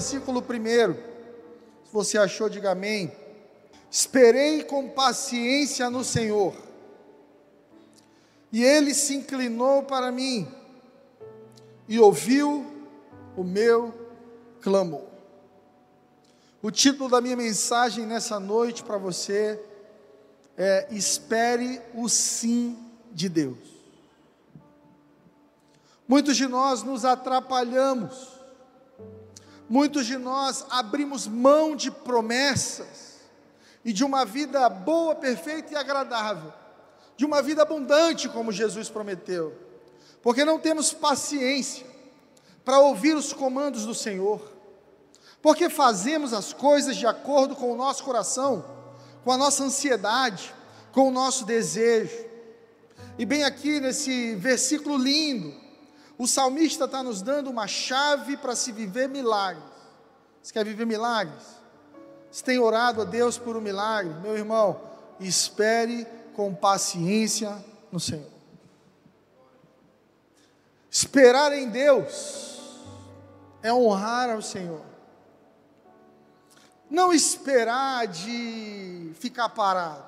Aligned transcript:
versículo 0.00 0.40
1. 0.40 0.94
Se 1.84 1.92
você 1.92 2.16
achou, 2.16 2.48
diga 2.48 2.70
amém. 2.70 3.12
Esperei 3.90 4.64
com 4.64 4.88
paciência 4.88 5.90
no 5.90 6.02
Senhor, 6.02 6.54
e 8.50 8.64
ele 8.64 8.94
se 8.94 9.14
inclinou 9.14 9.82
para 9.82 10.10
mim 10.10 10.48
e 11.86 11.98
ouviu 11.98 12.64
o 13.36 13.44
meu 13.44 13.92
clamor. 14.62 15.04
O 16.62 16.70
título 16.70 17.10
da 17.10 17.20
minha 17.20 17.36
mensagem 17.36 18.06
nessa 18.06 18.40
noite 18.40 18.82
para 18.82 18.96
você 18.96 19.60
é 20.56 20.88
Espere 20.90 21.80
o 21.94 22.08
sim 22.08 22.78
de 23.12 23.28
Deus. 23.28 23.58
Muitos 26.08 26.36
de 26.36 26.46
nós 26.46 26.82
nos 26.82 27.04
atrapalhamos, 27.04 28.39
muitos 29.70 30.04
de 30.04 30.18
nós 30.18 30.66
abrimos 30.68 31.28
mão 31.28 31.76
de 31.76 31.92
promessas 31.92 33.20
e 33.84 33.92
de 33.92 34.02
uma 34.02 34.24
vida 34.24 34.68
boa, 34.68 35.14
perfeita 35.14 35.72
e 35.72 35.76
agradável, 35.76 36.52
de 37.16 37.24
uma 37.24 37.40
vida 37.40 37.62
abundante, 37.62 38.28
como 38.28 38.50
Jesus 38.50 38.90
prometeu, 38.90 39.56
porque 40.20 40.44
não 40.44 40.58
temos 40.58 40.92
paciência 40.92 41.86
para 42.64 42.80
ouvir 42.80 43.14
os 43.16 43.32
comandos 43.32 43.86
do 43.86 43.94
Senhor, 43.94 44.42
porque 45.40 45.70
fazemos 45.70 46.32
as 46.34 46.52
coisas 46.52 46.96
de 46.96 47.06
acordo 47.06 47.54
com 47.54 47.72
o 47.72 47.76
nosso 47.76 48.02
coração, 48.02 48.64
com 49.22 49.30
a 49.30 49.36
nossa 49.36 49.62
ansiedade, 49.62 50.52
com 50.90 51.06
o 51.08 51.12
nosso 51.12 51.44
desejo. 51.44 52.26
E 53.16 53.24
bem 53.24 53.44
aqui 53.44 53.78
nesse 53.78 54.34
versículo 54.34 54.98
lindo, 54.98 55.54
o 56.20 56.26
salmista 56.26 56.84
está 56.84 57.02
nos 57.02 57.22
dando 57.22 57.48
uma 57.48 57.66
chave 57.66 58.36
para 58.36 58.54
se 58.54 58.72
viver 58.72 59.08
milagres. 59.08 59.64
Você 60.42 60.52
quer 60.52 60.66
viver 60.66 60.84
milagres? 60.84 61.42
Você 62.30 62.44
tem 62.44 62.58
orado 62.58 63.00
a 63.00 63.04
Deus 63.06 63.38
por 63.38 63.56
um 63.56 63.60
milagre? 63.62 64.12
Meu 64.20 64.36
irmão, 64.36 64.78
espere 65.18 66.06
com 66.36 66.54
paciência 66.54 67.64
no 67.90 67.98
Senhor. 67.98 68.30
Esperar 70.90 71.54
em 71.54 71.70
Deus 71.70 72.68
é 73.62 73.72
honrar 73.72 74.28
ao 74.28 74.42
Senhor. 74.42 74.84
Não 76.90 77.14
esperar 77.14 78.06
de 78.06 79.10
ficar 79.14 79.48
parado. 79.48 80.04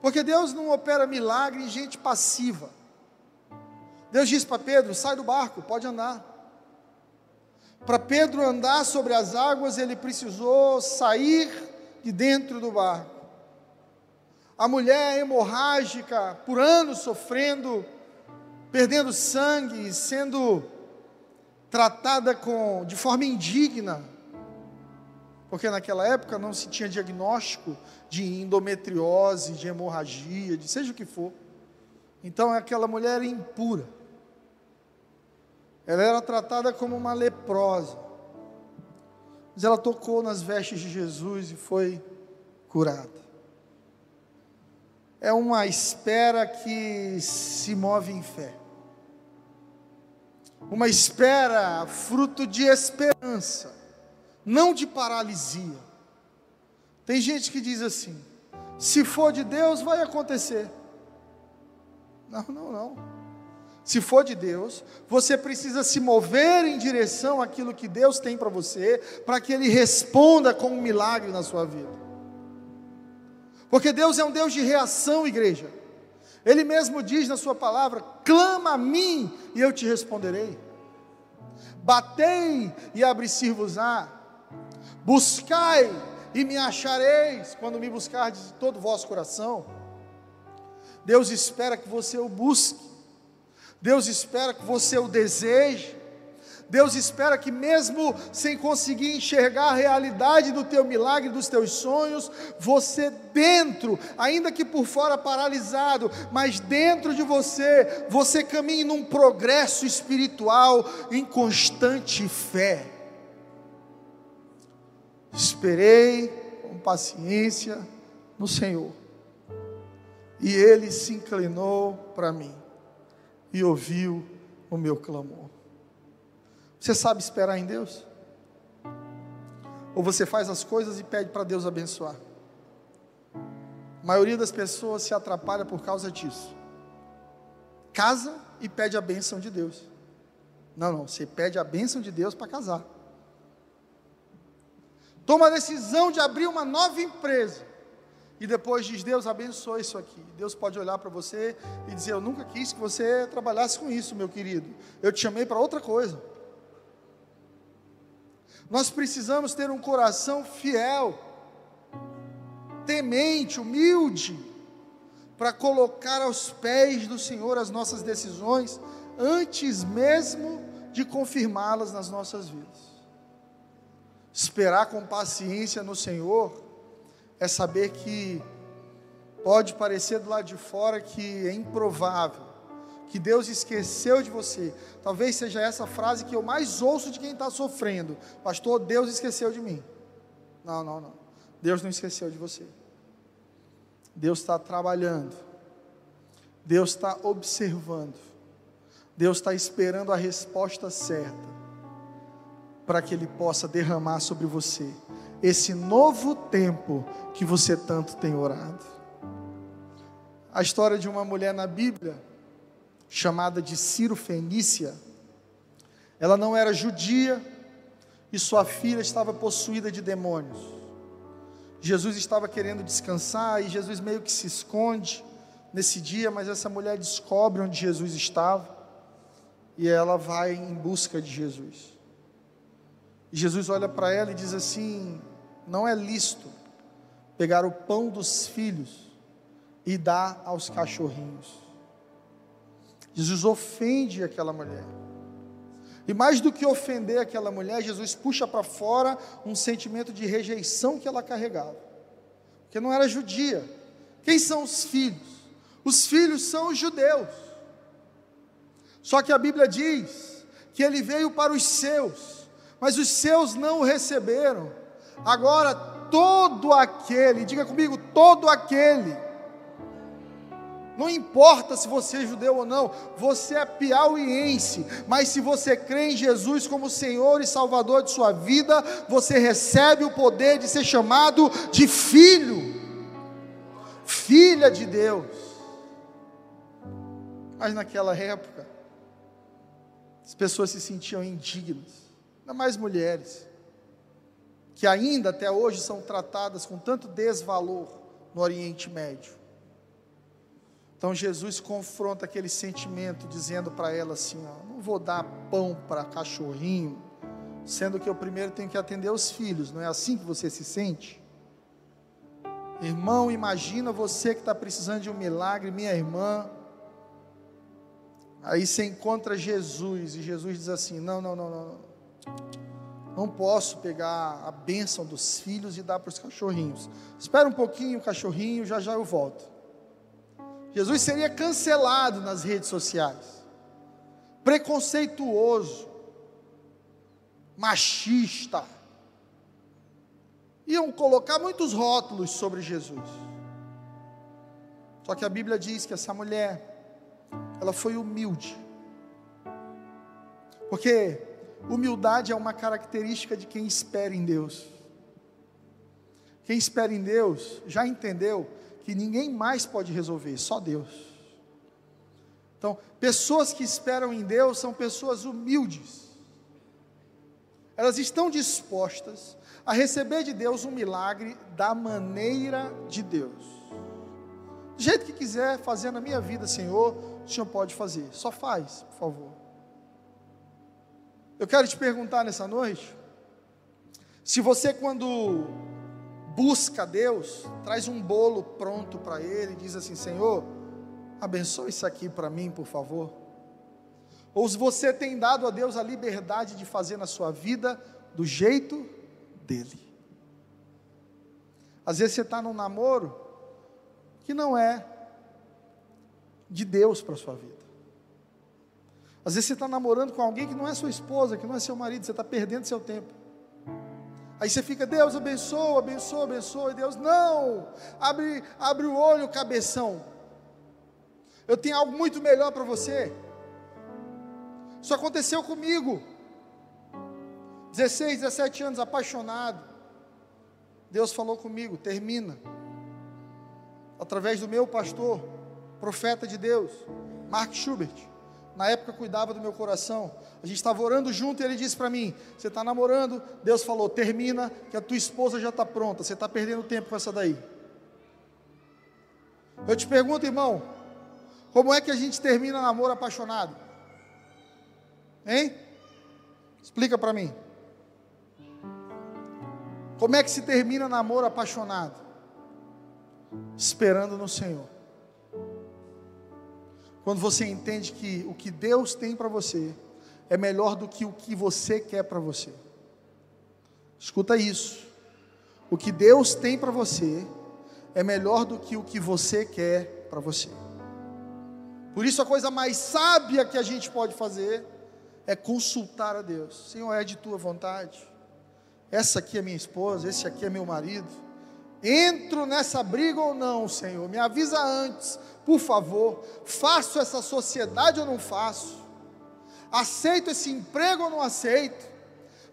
Porque 0.00 0.22
Deus 0.22 0.54
não 0.54 0.70
opera 0.70 1.06
milagre 1.06 1.62
em 1.62 1.68
gente 1.68 1.98
passiva. 1.98 2.70
Deus 4.14 4.28
disse 4.28 4.46
para 4.46 4.60
Pedro: 4.60 4.94
sai 4.94 5.16
do 5.16 5.24
barco, 5.24 5.60
pode 5.60 5.88
andar. 5.88 6.24
Para 7.84 7.98
Pedro 7.98 8.46
andar 8.46 8.84
sobre 8.84 9.12
as 9.12 9.34
águas, 9.34 9.76
ele 9.76 9.96
precisou 9.96 10.80
sair 10.80 11.50
de 12.04 12.12
dentro 12.12 12.60
do 12.60 12.70
barco. 12.70 13.10
A 14.56 14.68
mulher 14.68 15.18
hemorrágica, 15.18 16.38
por 16.46 16.60
anos 16.60 17.00
sofrendo, 17.00 17.84
perdendo 18.70 19.12
sangue, 19.12 19.92
sendo 19.92 20.62
tratada 21.68 22.36
com, 22.36 22.84
de 22.84 22.94
forma 22.94 23.24
indigna, 23.24 24.00
porque 25.50 25.68
naquela 25.68 26.06
época 26.06 26.38
não 26.38 26.52
se 26.52 26.68
tinha 26.68 26.88
diagnóstico 26.88 27.76
de 28.08 28.22
endometriose, 28.22 29.54
de 29.54 29.66
hemorragia, 29.66 30.56
de 30.56 30.68
seja 30.68 30.92
o 30.92 30.94
que 30.94 31.04
for. 31.04 31.32
Então 32.22 32.52
aquela 32.52 32.86
mulher 32.86 33.16
era 33.16 33.26
impura. 33.26 34.03
Ela 35.86 36.02
era 36.02 36.22
tratada 36.22 36.72
como 36.72 36.96
uma 36.96 37.12
leprosa. 37.12 37.98
Mas 39.54 39.64
ela 39.64 39.78
tocou 39.78 40.22
nas 40.22 40.42
vestes 40.42 40.80
de 40.80 40.90
Jesus 40.90 41.50
e 41.50 41.56
foi 41.56 42.02
curada. 42.68 43.24
É 45.20 45.32
uma 45.32 45.66
espera 45.66 46.46
que 46.46 47.20
se 47.20 47.74
move 47.74 48.12
em 48.12 48.22
fé. 48.22 48.54
Uma 50.70 50.88
espera 50.88 51.86
fruto 51.86 52.46
de 52.46 52.64
esperança, 52.64 53.72
não 54.44 54.72
de 54.72 54.86
paralisia. 54.86 55.78
Tem 57.04 57.20
gente 57.20 57.52
que 57.52 57.60
diz 57.60 57.82
assim: 57.82 58.18
se 58.78 59.04
for 59.04 59.30
de 59.30 59.44
Deus, 59.44 59.82
vai 59.82 60.02
acontecer. 60.02 60.70
Não, 62.30 62.42
não, 62.48 62.72
não 62.72 63.13
se 63.84 64.00
for 64.00 64.24
de 64.24 64.34
Deus, 64.34 64.82
você 65.06 65.36
precisa 65.36 65.84
se 65.84 66.00
mover 66.00 66.64
em 66.64 66.78
direção 66.78 67.42
àquilo 67.42 67.74
que 67.74 67.86
Deus 67.86 68.18
tem 68.18 68.36
para 68.36 68.48
você, 68.48 68.98
para 69.26 69.38
que 69.40 69.52
Ele 69.52 69.68
responda 69.68 70.54
com 70.54 70.68
um 70.68 70.80
milagre 70.80 71.30
na 71.30 71.42
sua 71.42 71.66
vida. 71.66 71.90
Porque 73.68 73.92
Deus 73.92 74.18
é 74.18 74.24
um 74.24 74.30
Deus 74.30 74.54
de 74.54 74.62
reação, 74.62 75.26
igreja. 75.26 75.70
Ele 76.46 76.64
mesmo 76.64 77.02
diz 77.02 77.28
na 77.28 77.36
Sua 77.36 77.54
palavra: 77.54 78.02
clama 78.24 78.72
a 78.72 78.78
mim 78.78 79.30
e 79.54 79.60
eu 79.60 79.72
te 79.72 79.86
responderei. 79.86 80.58
Batei 81.82 82.72
e 82.94 83.04
abri-se-vos-á. 83.04 84.08
Buscai 85.04 85.90
e 86.32 86.42
me 86.44 86.56
achareis, 86.56 87.54
quando 87.60 87.78
me 87.78 87.90
buscardes 87.90 88.46
de 88.46 88.52
todo 88.54 88.78
o 88.78 88.80
vosso 88.80 89.06
coração. 89.06 89.66
Deus 91.04 91.30
espera 91.30 91.76
que 91.76 91.88
você 91.88 92.16
o 92.16 92.28
busque. 92.28 92.93
Deus 93.84 94.06
espera 94.06 94.54
que 94.54 94.64
você 94.64 94.96
o 94.96 95.06
deseje. 95.06 95.94
Deus 96.70 96.94
espera 96.94 97.36
que, 97.36 97.52
mesmo 97.52 98.14
sem 98.32 98.56
conseguir 98.56 99.14
enxergar 99.14 99.64
a 99.64 99.74
realidade 99.74 100.52
do 100.52 100.64
teu 100.64 100.86
milagre, 100.86 101.28
dos 101.28 101.48
teus 101.48 101.70
sonhos, 101.70 102.32
você 102.58 103.10
dentro, 103.10 103.98
ainda 104.16 104.50
que 104.50 104.64
por 104.64 104.86
fora 104.86 105.18
paralisado, 105.18 106.10
mas 106.32 106.58
dentro 106.60 107.14
de 107.14 107.22
você, 107.22 108.06
você 108.08 108.42
caminhe 108.42 108.84
num 108.84 109.04
progresso 109.04 109.84
espiritual 109.84 110.88
em 111.10 111.22
constante 111.22 112.26
fé. 112.26 112.86
Esperei 115.30 116.28
com 116.62 116.78
paciência 116.78 117.86
no 118.38 118.48
Senhor, 118.48 118.92
e 120.40 120.54
Ele 120.54 120.90
se 120.90 121.12
inclinou 121.12 122.12
para 122.14 122.32
mim 122.32 122.63
e 123.54 123.62
ouviu 123.62 124.26
o 124.68 124.76
meu 124.76 124.96
clamor. 124.96 125.48
Você 126.80 126.92
sabe 126.92 127.20
esperar 127.20 127.56
em 127.56 127.64
Deus? 127.64 128.04
Ou 129.94 130.02
você 130.02 130.26
faz 130.26 130.50
as 130.50 130.64
coisas 130.64 130.98
e 130.98 131.04
pede 131.04 131.30
para 131.30 131.44
Deus 131.44 131.64
abençoar? 131.64 132.16
A 133.32 134.06
maioria 134.06 134.36
das 134.36 134.50
pessoas 134.50 135.04
se 135.04 135.14
atrapalha 135.14 135.64
por 135.64 135.80
causa 135.82 136.10
disso. 136.10 136.52
Casa 137.92 138.34
e 138.60 138.68
pede 138.68 138.96
a 138.96 139.00
bênção 139.00 139.38
de 139.38 139.48
Deus. 139.50 139.88
Não, 140.76 140.92
não, 140.92 141.08
você 141.08 141.24
pede 141.24 141.56
a 141.56 141.62
bênção 141.62 142.02
de 142.02 142.10
Deus 142.10 142.34
para 142.34 142.48
casar. 142.48 142.84
Toma 145.24 145.46
a 145.46 145.50
decisão 145.50 146.10
de 146.10 146.18
abrir 146.18 146.48
uma 146.48 146.64
nova 146.64 147.00
empresa 147.00 147.64
e 148.40 148.46
depois 148.46 148.84
diz: 148.84 149.02
Deus 149.02 149.26
abençoe 149.26 149.80
isso 149.80 149.96
aqui. 149.96 150.24
Deus 150.36 150.54
pode 150.54 150.78
olhar 150.78 150.98
para 150.98 151.10
você 151.10 151.56
e 151.88 151.94
dizer: 151.94 152.12
Eu 152.12 152.20
nunca 152.20 152.44
quis 152.44 152.72
que 152.72 152.80
você 152.80 153.26
trabalhasse 153.28 153.78
com 153.78 153.90
isso, 153.90 154.14
meu 154.14 154.28
querido. 154.28 154.66
Eu 155.02 155.12
te 155.12 155.20
chamei 155.20 155.46
para 155.46 155.58
outra 155.58 155.80
coisa. 155.80 156.20
Nós 158.70 158.90
precisamos 158.90 159.54
ter 159.54 159.70
um 159.70 159.78
coração 159.78 160.44
fiel, 160.44 161.18
temente, 162.86 163.60
humilde, 163.60 164.38
para 165.36 165.52
colocar 165.52 166.22
aos 166.22 166.50
pés 166.50 167.06
do 167.06 167.18
Senhor 167.18 167.58
as 167.58 167.70
nossas 167.70 168.02
decisões, 168.02 168.80
antes 169.18 169.84
mesmo 169.84 170.60
de 170.92 171.04
confirmá-las 171.04 171.92
nas 171.92 172.08
nossas 172.08 172.48
vidas. 172.48 172.94
Esperar 174.32 174.86
com 174.86 175.06
paciência 175.06 175.82
no 175.82 175.94
Senhor 175.94 176.63
é 177.44 177.48
saber 177.48 177.90
que 177.90 178.42
pode 179.42 179.74
parecer 179.74 180.18
do 180.18 180.30
lado 180.30 180.46
de 180.46 180.56
fora 180.56 181.00
que 181.00 181.46
é 181.46 181.52
improvável, 181.52 182.42
que 183.08 183.18
Deus 183.18 183.48
esqueceu 183.48 184.22
de 184.22 184.30
você. 184.30 184.72
Talvez 185.02 185.36
seja 185.36 185.60
essa 185.60 185.86
frase 185.86 186.24
que 186.24 186.34
eu 186.34 186.42
mais 186.42 186.80
ouço 186.80 187.10
de 187.10 187.20
quem 187.20 187.32
está 187.32 187.50
sofrendo: 187.50 188.16
Pastor, 188.42 188.80
Deus 188.80 189.08
esqueceu 189.08 189.52
de 189.52 189.60
mim. 189.60 189.82
Não, 190.64 190.82
não, 190.82 191.00
não. 191.00 191.12
Deus 191.60 191.82
não 191.82 191.90
esqueceu 191.90 192.30
de 192.30 192.38
você. 192.38 192.64
Deus 194.16 194.40
está 194.40 194.58
trabalhando. 194.58 195.36
Deus 196.64 196.90
está 196.90 197.18
observando. 197.22 198.14
Deus 199.16 199.36
está 199.36 199.54
esperando 199.54 200.12
a 200.12 200.16
resposta 200.16 200.90
certa 200.90 201.54
para 202.86 203.00
que 203.00 203.14
Ele 203.14 203.26
possa 203.26 203.68
derramar 203.68 204.20
sobre 204.20 204.46
você 204.46 204.90
esse 205.46 205.74
novo 205.74 206.34
tempo 206.34 207.04
que 207.34 207.44
você 207.44 207.76
tanto 207.76 208.16
tem 208.16 208.34
orado. 208.34 208.82
A 210.54 210.62
história 210.62 210.96
de 210.96 211.06
uma 211.06 211.22
mulher 211.22 211.52
na 211.52 211.66
Bíblia, 211.66 212.16
chamada 213.10 213.60
de 213.60 213.76
Ciro 213.76 214.16
Fenícia, 214.16 214.94
ela 216.18 216.38
não 216.38 216.56
era 216.56 216.72
judia, 216.72 217.42
e 218.32 218.38
sua 218.38 218.64
filha 218.64 219.02
estava 219.02 219.34
possuída 219.34 219.92
de 219.92 220.00
demônios. 220.00 220.58
Jesus 221.78 222.16
estava 222.16 222.48
querendo 222.48 222.82
descansar 222.82 223.62
e 223.62 223.68
Jesus 223.68 224.00
meio 224.00 224.22
que 224.22 224.32
se 224.32 224.46
esconde 224.46 225.22
nesse 225.74 226.00
dia, 226.00 226.30
mas 226.30 226.48
essa 226.48 226.70
mulher 226.70 226.96
descobre 226.96 227.60
onde 227.60 227.78
Jesus 227.78 228.14
estava 228.14 228.74
e 229.76 229.86
ela 229.90 230.16
vai 230.16 230.54
em 230.54 230.72
busca 230.72 231.20
de 231.20 231.30
Jesus. 231.30 231.92
Jesus 233.30 233.68
olha 233.68 233.90
para 233.90 234.10
ela 234.10 234.30
e 234.30 234.34
diz 234.34 234.54
assim: 234.54 235.20
Não 235.66 235.86
é 235.86 235.94
lícito 235.94 236.48
pegar 237.36 237.64
o 237.64 237.70
pão 237.70 238.08
dos 238.08 238.46
filhos 238.46 239.10
e 239.84 239.98
dar 239.98 240.42
aos 240.44 240.70
cachorrinhos. 240.70 241.52
Jesus 243.12 243.44
ofende 243.44 244.22
aquela 244.22 244.52
mulher. 244.52 244.84
E 246.06 246.12
mais 246.12 246.40
do 246.40 246.52
que 246.52 246.66
ofender 246.66 247.18
aquela 247.18 247.50
mulher, 247.50 247.82
Jesus 247.82 248.14
puxa 248.14 248.46
para 248.46 248.62
fora 248.62 249.16
um 249.44 249.54
sentimento 249.54 250.12
de 250.12 250.26
rejeição 250.26 250.98
que 250.98 251.08
ela 251.08 251.22
carregava. 251.22 251.76
Porque 252.64 252.78
não 252.78 252.92
era 252.92 253.08
judia. 253.08 253.64
Quem 254.22 254.38
são 254.38 254.64
os 254.64 254.84
filhos? 254.84 255.22
Os 255.84 256.06
filhos 256.06 256.42
são 256.42 256.68
os 256.68 256.78
judeus. 256.78 257.28
Só 259.02 259.22
que 259.22 259.32
a 259.32 259.38
Bíblia 259.38 259.68
diz 259.68 260.44
que 260.72 260.82
ele 260.82 261.02
veio 261.02 261.30
para 261.30 261.52
os 261.52 261.62
seus, 261.62 262.48
mas 262.80 262.98
os 262.98 263.08
seus 263.08 263.54
não 263.54 263.80
o 263.80 263.84
receberam. 263.84 264.72
Agora, 265.24 265.74
todo 266.10 266.72
aquele, 266.72 267.44
diga 267.44 267.64
comigo, 267.64 267.98
todo 268.12 268.48
aquele 268.48 269.14
não 270.96 271.10
importa 271.10 271.76
se 271.76 271.88
você 271.88 272.18
é 272.18 272.26
judeu 272.26 272.56
ou 272.56 272.64
não, 272.64 272.90
você 273.16 273.56
é 273.56 273.66
piauiense, 273.66 274.86
mas 275.08 275.28
se 275.28 275.40
você 275.40 275.76
crê 275.76 276.12
em 276.12 276.16
Jesus 276.16 276.66
como 276.68 276.88
Senhor 276.88 277.40
e 277.40 277.46
Salvador 277.46 278.04
de 278.04 278.12
sua 278.12 278.32
vida, 278.32 278.80
você 279.08 279.38
recebe 279.38 280.04
o 280.04 280.12
poder 280.12 280.58
de 280.58 280.68
ser 280.68 280.84
chamado 280.84 281.50
de 281.72 281.88
filho, 281.88 282.80
filha 284.04 284.70
de 284.70 284.86
Deus. 284.86 285.26
Mas 287.58 287.74
naquela 287.74 288.16
época, 288.16 288.66
as 290.24 290.34
pessoas 290.34 290.70
se 290.70 290.80
sentiam 290.80 291.24
indignas, 291.24 292.04
ainda 292.40 292.54
mais 292.54 292.76
mulheres, 292.76 293.48
que 294.74 294.86
ainda 294.86 295.30
até 295.30 295.50
hoje 295.50 295.80
são 295.80 296.02
tratadas 296.02 296.66
com 296.66 296.78
tanto 296.78 297.06
desvalor 297.06 297.88
no 298.34 298.42
Oriente 298.42 298.90
Médio. 298.90 299.34
Então 300.98 301.14
Jesus 301.14 301.60
confronta 301.60 302.24
aquele 302.24 302.48
sentimento, 302.48 303.26
dizendo 303.28 303.70
para 303.70 303.92
ela 303.92 304.14
assim: 304.14 304.44
ó, 304.46 304.64
não 304.66 304.80
vou 304.80 304.98
dar 304.98 305.24
pão 305.50 305.76
para 305.86 306.04
cachorrinho, 306.04 307.00
sendo 307.64 308.00
que 308.00 308.08
eu 308.08 308.14
primeiro 308.14 308.50
tenho 308.50 308.68
que 308.68 308.78
atender 308.78 309.10
os 309.10 309.30
filhos, 309.30 309.70
não 309.70 309.80
é 309.80 309.86
assim 309.86 310.16
que 310.16 310.24
você 310.24 310.50
se 310.50 310.64
sente? 310.64 311.22
Irmão, 312.80 313.30
imagina 313.30 313.92
você 313.92 314.34
que 314.34 314.40
está 314.40 314.54
precisando 314.54 315.02
de 315.02 315.10
um 315.10 315.14
milagre, 315.14 315.70
minha 315.70 315.94
irmã. 315.94 316.50
Aí 318.42 318.66
você 318.66 318.84
encontra 318.84 319.36
Jesus 319.38 320.16
e 320.16 320.22
Jesus 320.22 320.58
diz 320.58 320.68
assim: 320.68 321.00
não, 321.00 321.20
não, 321.20 321.36
não, 321.36 321.50
não, 321.50 321.66
não 321.66 322.73
posso 323.28 323.78
pegar 323.78 324.42
a 324.44 324.50
bênção 324.50 325.04
dos 325.04 325.38
filhos 325.38 325.78
e 325.78 325.82
dar 325.82 326.00
para 326.00 326.08
os 326.08 326.18
cachorrinhos. 326.18 326.90
Espera 327.18 327.48
um 327.48 327.52
pouquinho, 327.52 328.00
cachorrinho, 328.00 328.66
já 328.66 328.80
já 328.80 328.92
eu 328.94 329.04
volto. 329.04 329.44
Jesus 330.72 331.02
seria 331.02 331.30
cancelado 331.30 332.20
nas 332.20 332.42
redes 332.42 332.68
sociais, 332.68 333.44
preconceituoso, 334.42 335.88
machista. 337.56 338.64
Iam 340.66 340.90
colocar 340.90 341.38
muitos 341.38 341.72
rótulos 341.72 342.30
sobre 342.30 342.60
Jesus. 342.60 343.08
Só 345.04 345.14
que 345.14 345.24
a 345.24 345.28
Bíblia 345.28 345.58
diz 345.58 345.86
que 345.86 345.94
essa 345.94 346.12
mulher, 346.12 347.28
ela 347.60 347.72
foi 347.72 347.96
humilde. 347.96 348.58
Porque 350.68 351.33
humildade 351.68 352.32
é 352.32 352.36
uma 352.36 352.52
característica 352.52 353.36
de 353.36 353.46
quem 353.46 353.66
espera 353.66 354.14
em 354.14 354.24
Deus. 354.24 354.66
Quem 356.44 356.58
espera 356.58 356.92
em 356.92 357.02
Deus 357.02 357.62
já 357.66 357.86
entendeu 357.86 358.48
que 358.84 358.94
ninguém 358.94 359.30
mais 359.30 359.64
pode 359.64 359.92
resolver, 359.92 360.36
só 360.36 360.60
Deus. 360.60 361.14
Então, 362.58 362.78
pessoas 363.00 363.52
que 363.52 363.64
esperam 363.64 364.12
em 364.12 364.22
Deus 364.22 364.58
são 364.58 364.72
pessoas 364.72 365.24
humildes. 365.24 366.04
Elas 367.76 367.98
estão 367.98 368.30
dispostas 368.30 369.36
a 369.66 369.72
receber 369.72 370.22
de 370.22 370.32
Deus 370.32 370.64
um 370.64 370.70
milagre 370.70 371.36
da 371.56 371.74
maneira 371.74 372.72
de 372.88 373.02
Deus. 373.02 373.44
Do 374.76 374.82
jeito 374.82 375.06
que 375.06 375.12
quiser 375.12 375.58
fazer 375.58 375.90
na 375.90 376.00
minha 376.00 376.20
vida, 376.20 376.46
Senhor, 376.46 376.96
o 377.24 377.28
Senhor 377.28 377.46
pode 377.46 377.74
fazer. 377.74 378.08
Só 378.12 378.30
faz, 378.30 378.84
por 378.90 378.98
favor. 378.98 379.33
Eu 381.44 381.48
quero 381.48 381.68
te 381.68 381.76
perguntar 381.76 382.24
nessa 382.24 382.48
noite, 382.48 382.96
se 384.24 384.40
você 384.40 384.72
quando 384.72 385.46
busca 386.34 386.86
Deus, 386.86 387.44
traz 387.62 387.86
um 387.86 388.00
bolo 388.00 388.42
pronto 388.42 388.98
para 388.98 389.20
Ele, 389.20 389.52
e 389.52 389.56
diz 389.56 389.76
assim: 389.76 389.94
Senhor, 389.94 390.42
abençoe 391.20 391.68
isso 391.68 391.84
aqui 391.84 392.08
para 392.08 392.30
mim, 392.30 392.50
por 392.50 392.64
favor. 392.64 393.12
Ou 394.32 394.48
se 394.48 394.56
você 394.56 394.90
tem 394.90 395.18
dado 395.18 395.46
a 395.46 395.50
Deus 395.50 395.76
a 395.76 395.82
liberdade 395.82 396.54
de 396.54 396.64
fazer 396.64 396.96
na 396.96 397.06
sua 397.06 397.30
vida 397.30 397.78
do 398.14 398.24
jeito 398.24 398.88
dele. 399.46 399.78
Às 401.84 401.98
vezes 401.98 402.14
você 402.14 402.22
está 402.22 402.40
num 402.40 402.54
namoro 402.54 403.14
que 404.24 404.32
não 404.32 404.56
é 404.56 404.82
de 406.48 406.64
Deus 406.64 407.02
para 407.02 407.12
a 407.12 407.18
sua 407.18 407.34
vida. 407.34 407.63
Às 409.24 409.34
vezes 409.34 409.46
você 409.46 409.52
está 409.54 409.66
namorando 409.66 410.12
com 410.12 410.20
alguém 410.20 410.46
que 410.46 410.54
não 410.54 410.68
é 410.68 410.74
sua 410.74 410.90
esposa, 410.90 411.36
que 411.36 411.46
não 411.46 411.56
é 411.56 411.60
seu 411.60 411.74
marido, 411.74 412.04
você 412.04 412.10
está 412.10 412.22
perdendo 412.22 412.66
seu 412.66 412.78
tempo. 412.78 413.08
Aí 414.38 414.50
você 414.50 414.62
fica, 414.62 414.84
Deus 414.84 415.16
abençoa, 415.16 415.78
abençoa, 415.78 416.24
abençoa, 416.24 416.72
e 416.72 416.74
Deus, 416.74 416.96
não, 416.96 417.68
abre, 417.98 418.44
abre 418.58 418.86
o 418.86 418.94
olho, 418.94 419.26
cabeção. 419.28 420.04
Eu 421.48 421.56
tenho 421.56 421.76
algo 421.76 421.92
muito 421.92 422.20
melhor 422.20 422.52
para 422.52 422.64
você. 422.64 423.12
Isso 424.82 424.92
aconteceu 424.92 425.42
comigo. 425.42 426.02
16, 427.70 428.20
17 428.20 428.62
anos, 428.62 428.78
apaixonado. 428.78 429.64
Deus 430.90 431.12
falou 431.12 431.38
comigo, 431.38 431.78
termina. 431.78 432.38
Através 433.98 434.40
do 434.40 434.48
meu 434.48 434.66
pastor, 434.66 435.20
profeta 435.80 436.26
de 436.26 436.36
Deus, 436.36 436.70
Mark 437.30 437.54
Schubert 437.54 438.13
na 438.56 438.68
época 438.70 438.92
cuidava 438.92 439.34
do 439.34 439.40
meu 439.40 439.52
coração. 439.52 440.12
A 440.42 440.46
gente 440.46 440.56
estava 440.56 440.82
orando 440.82 441.12
junto 441.12 441.42
e 441.42 441.44
ele 441.44 441.56
disse 441.56 441.76
para 441.76 441.90
mim: 441.90 442.14
Você 442.38 442.48
está 442.48 442.62
namorando? 442.62 443.22
Deus 443.42 443.62
falou: 443.62 443.88
Termina, 443.88 444.50
que 444.70 444.76
a 444.76 444.80
tua 444.80 444.96
esposa 444.96 445.40
já 445.40 445.48
está 445.48 445.64
pronta. 445.66 446.04
Você 446.04 446.12
está 446.12 446.28
perdendo 446.28 446.62
tempo 446.62 446.88
com 446.90 446.96
essa 446.96 447.12
daí. 447.12 447.36
Eu 449.66 449.76
te 449.76 449.86
pergunto, 449.86 450.26
irmão: 450.26 450.62
Como 451.52 451.72
é 451.72 451.80
que 451.80 451.90
a 451.90 451.96
gente 451.96 452.20
termina 452.20 452.60
namoro 452.60 452.92
apaixonado? 452.92 453.56
Hein? 455.26 455.54
Explica 456.62 456.96
para 456.96 457.12
mim. 457.12 457.32
Como 459.98 460.16
é 460.16 460.22
que 460.22 460.30
se 460.30 460.42
termina 460.42 460.88
namoro 460.88 461.26
apaixonado? 461.26 461.94
Esperando 463.56 464.18
no 464.18 464.28
Senhor. 464.28 464.73
Quando 467.04 467.20
você 467.20 467.44
entende 467.44 467.92
que 467.92 468.24
o 468.26 468.34
que 468.34 468.50
Deus 468.50 468.94
tem 468.94 469.14
para 469.14 469.28
você 469.28 469.74
é 470.30 470.36
melhor 470.36 470.74
do 470.74 470.88
que 470.88 471.04
o 471.04 471.12
que 471.12 471.36
você 471.36 471.78
quer 471.78 472.02
para 472.02 472.18
você. 472.18 472.52
Escuta 473.98 474.36
isso. 474.36 474.86
O 475.70 475.76
que 475.76 475.92
Deus 475.92 476.34
tem 476.34 476.58
para 476.58 476.70
você 476.70 477.26
é 477.94 478.02
melhor 478.02 478.44
do 478.44 478.58
que 478.58 478.76
o 478.76 478.82
que 478.82 478.98
você 478.98 479.44
quer 479.44 480.06
para 480.08 480.18
você. 480.18 480.48
Por 481.94 482.04
isso 482.04 482.20
a 482.20 482.26
coisa 482.26 482.50
mais 482.50 482.76
sábia 482.76 483.44
que 483.44 483.56
a 483.58 483.62
gente 483.62 483.90
pode 483.90 484.14
fazer 484.14 484.66
é 485.26 485.36
consultar 485.36 486.16
a 486.16 486.22
Deus. 486.22 486.70
Senhor, 486.70 486.92
é 486.92 487.04
de 487.04 487.16
tua 487.16 487.36
vontade. 487.36 488.06
Essa 488.90 489.18
aqui 489.18 489.38
é 489.38 489.42
minha 489.42 489.56
esposa, 489.56 490.08
esse 490.08 490.26
aqui 490.26 490.44
é 490.44 490.50
meu 490.50 490.64
marido. 490.64 491.08
Entro 491.82 492.46
nessa 492.46 492.82
briga 492.82 493.20
ou 493.20 493.34
não, 493.34 493.68
Senhor? 493.68 494.08
Me 494.08 494.18
avisa 494.18 494.58
antes, 494.58 495.18
por 495.44 495.58
favor. 495.58 496.24
Faço 496.44 496.98
essa 496.98 497.22
sociedade 497.22 498.00
ou 498.00 498.06
não 498.06 498.18
faço? 498.18 498.82
Aceito 499.70 500.30
esse 500.30 500.50
emprego 500.50 501.04
ou 501.04 501.10
não 501.10 501.20
aceito? 501.20 501.92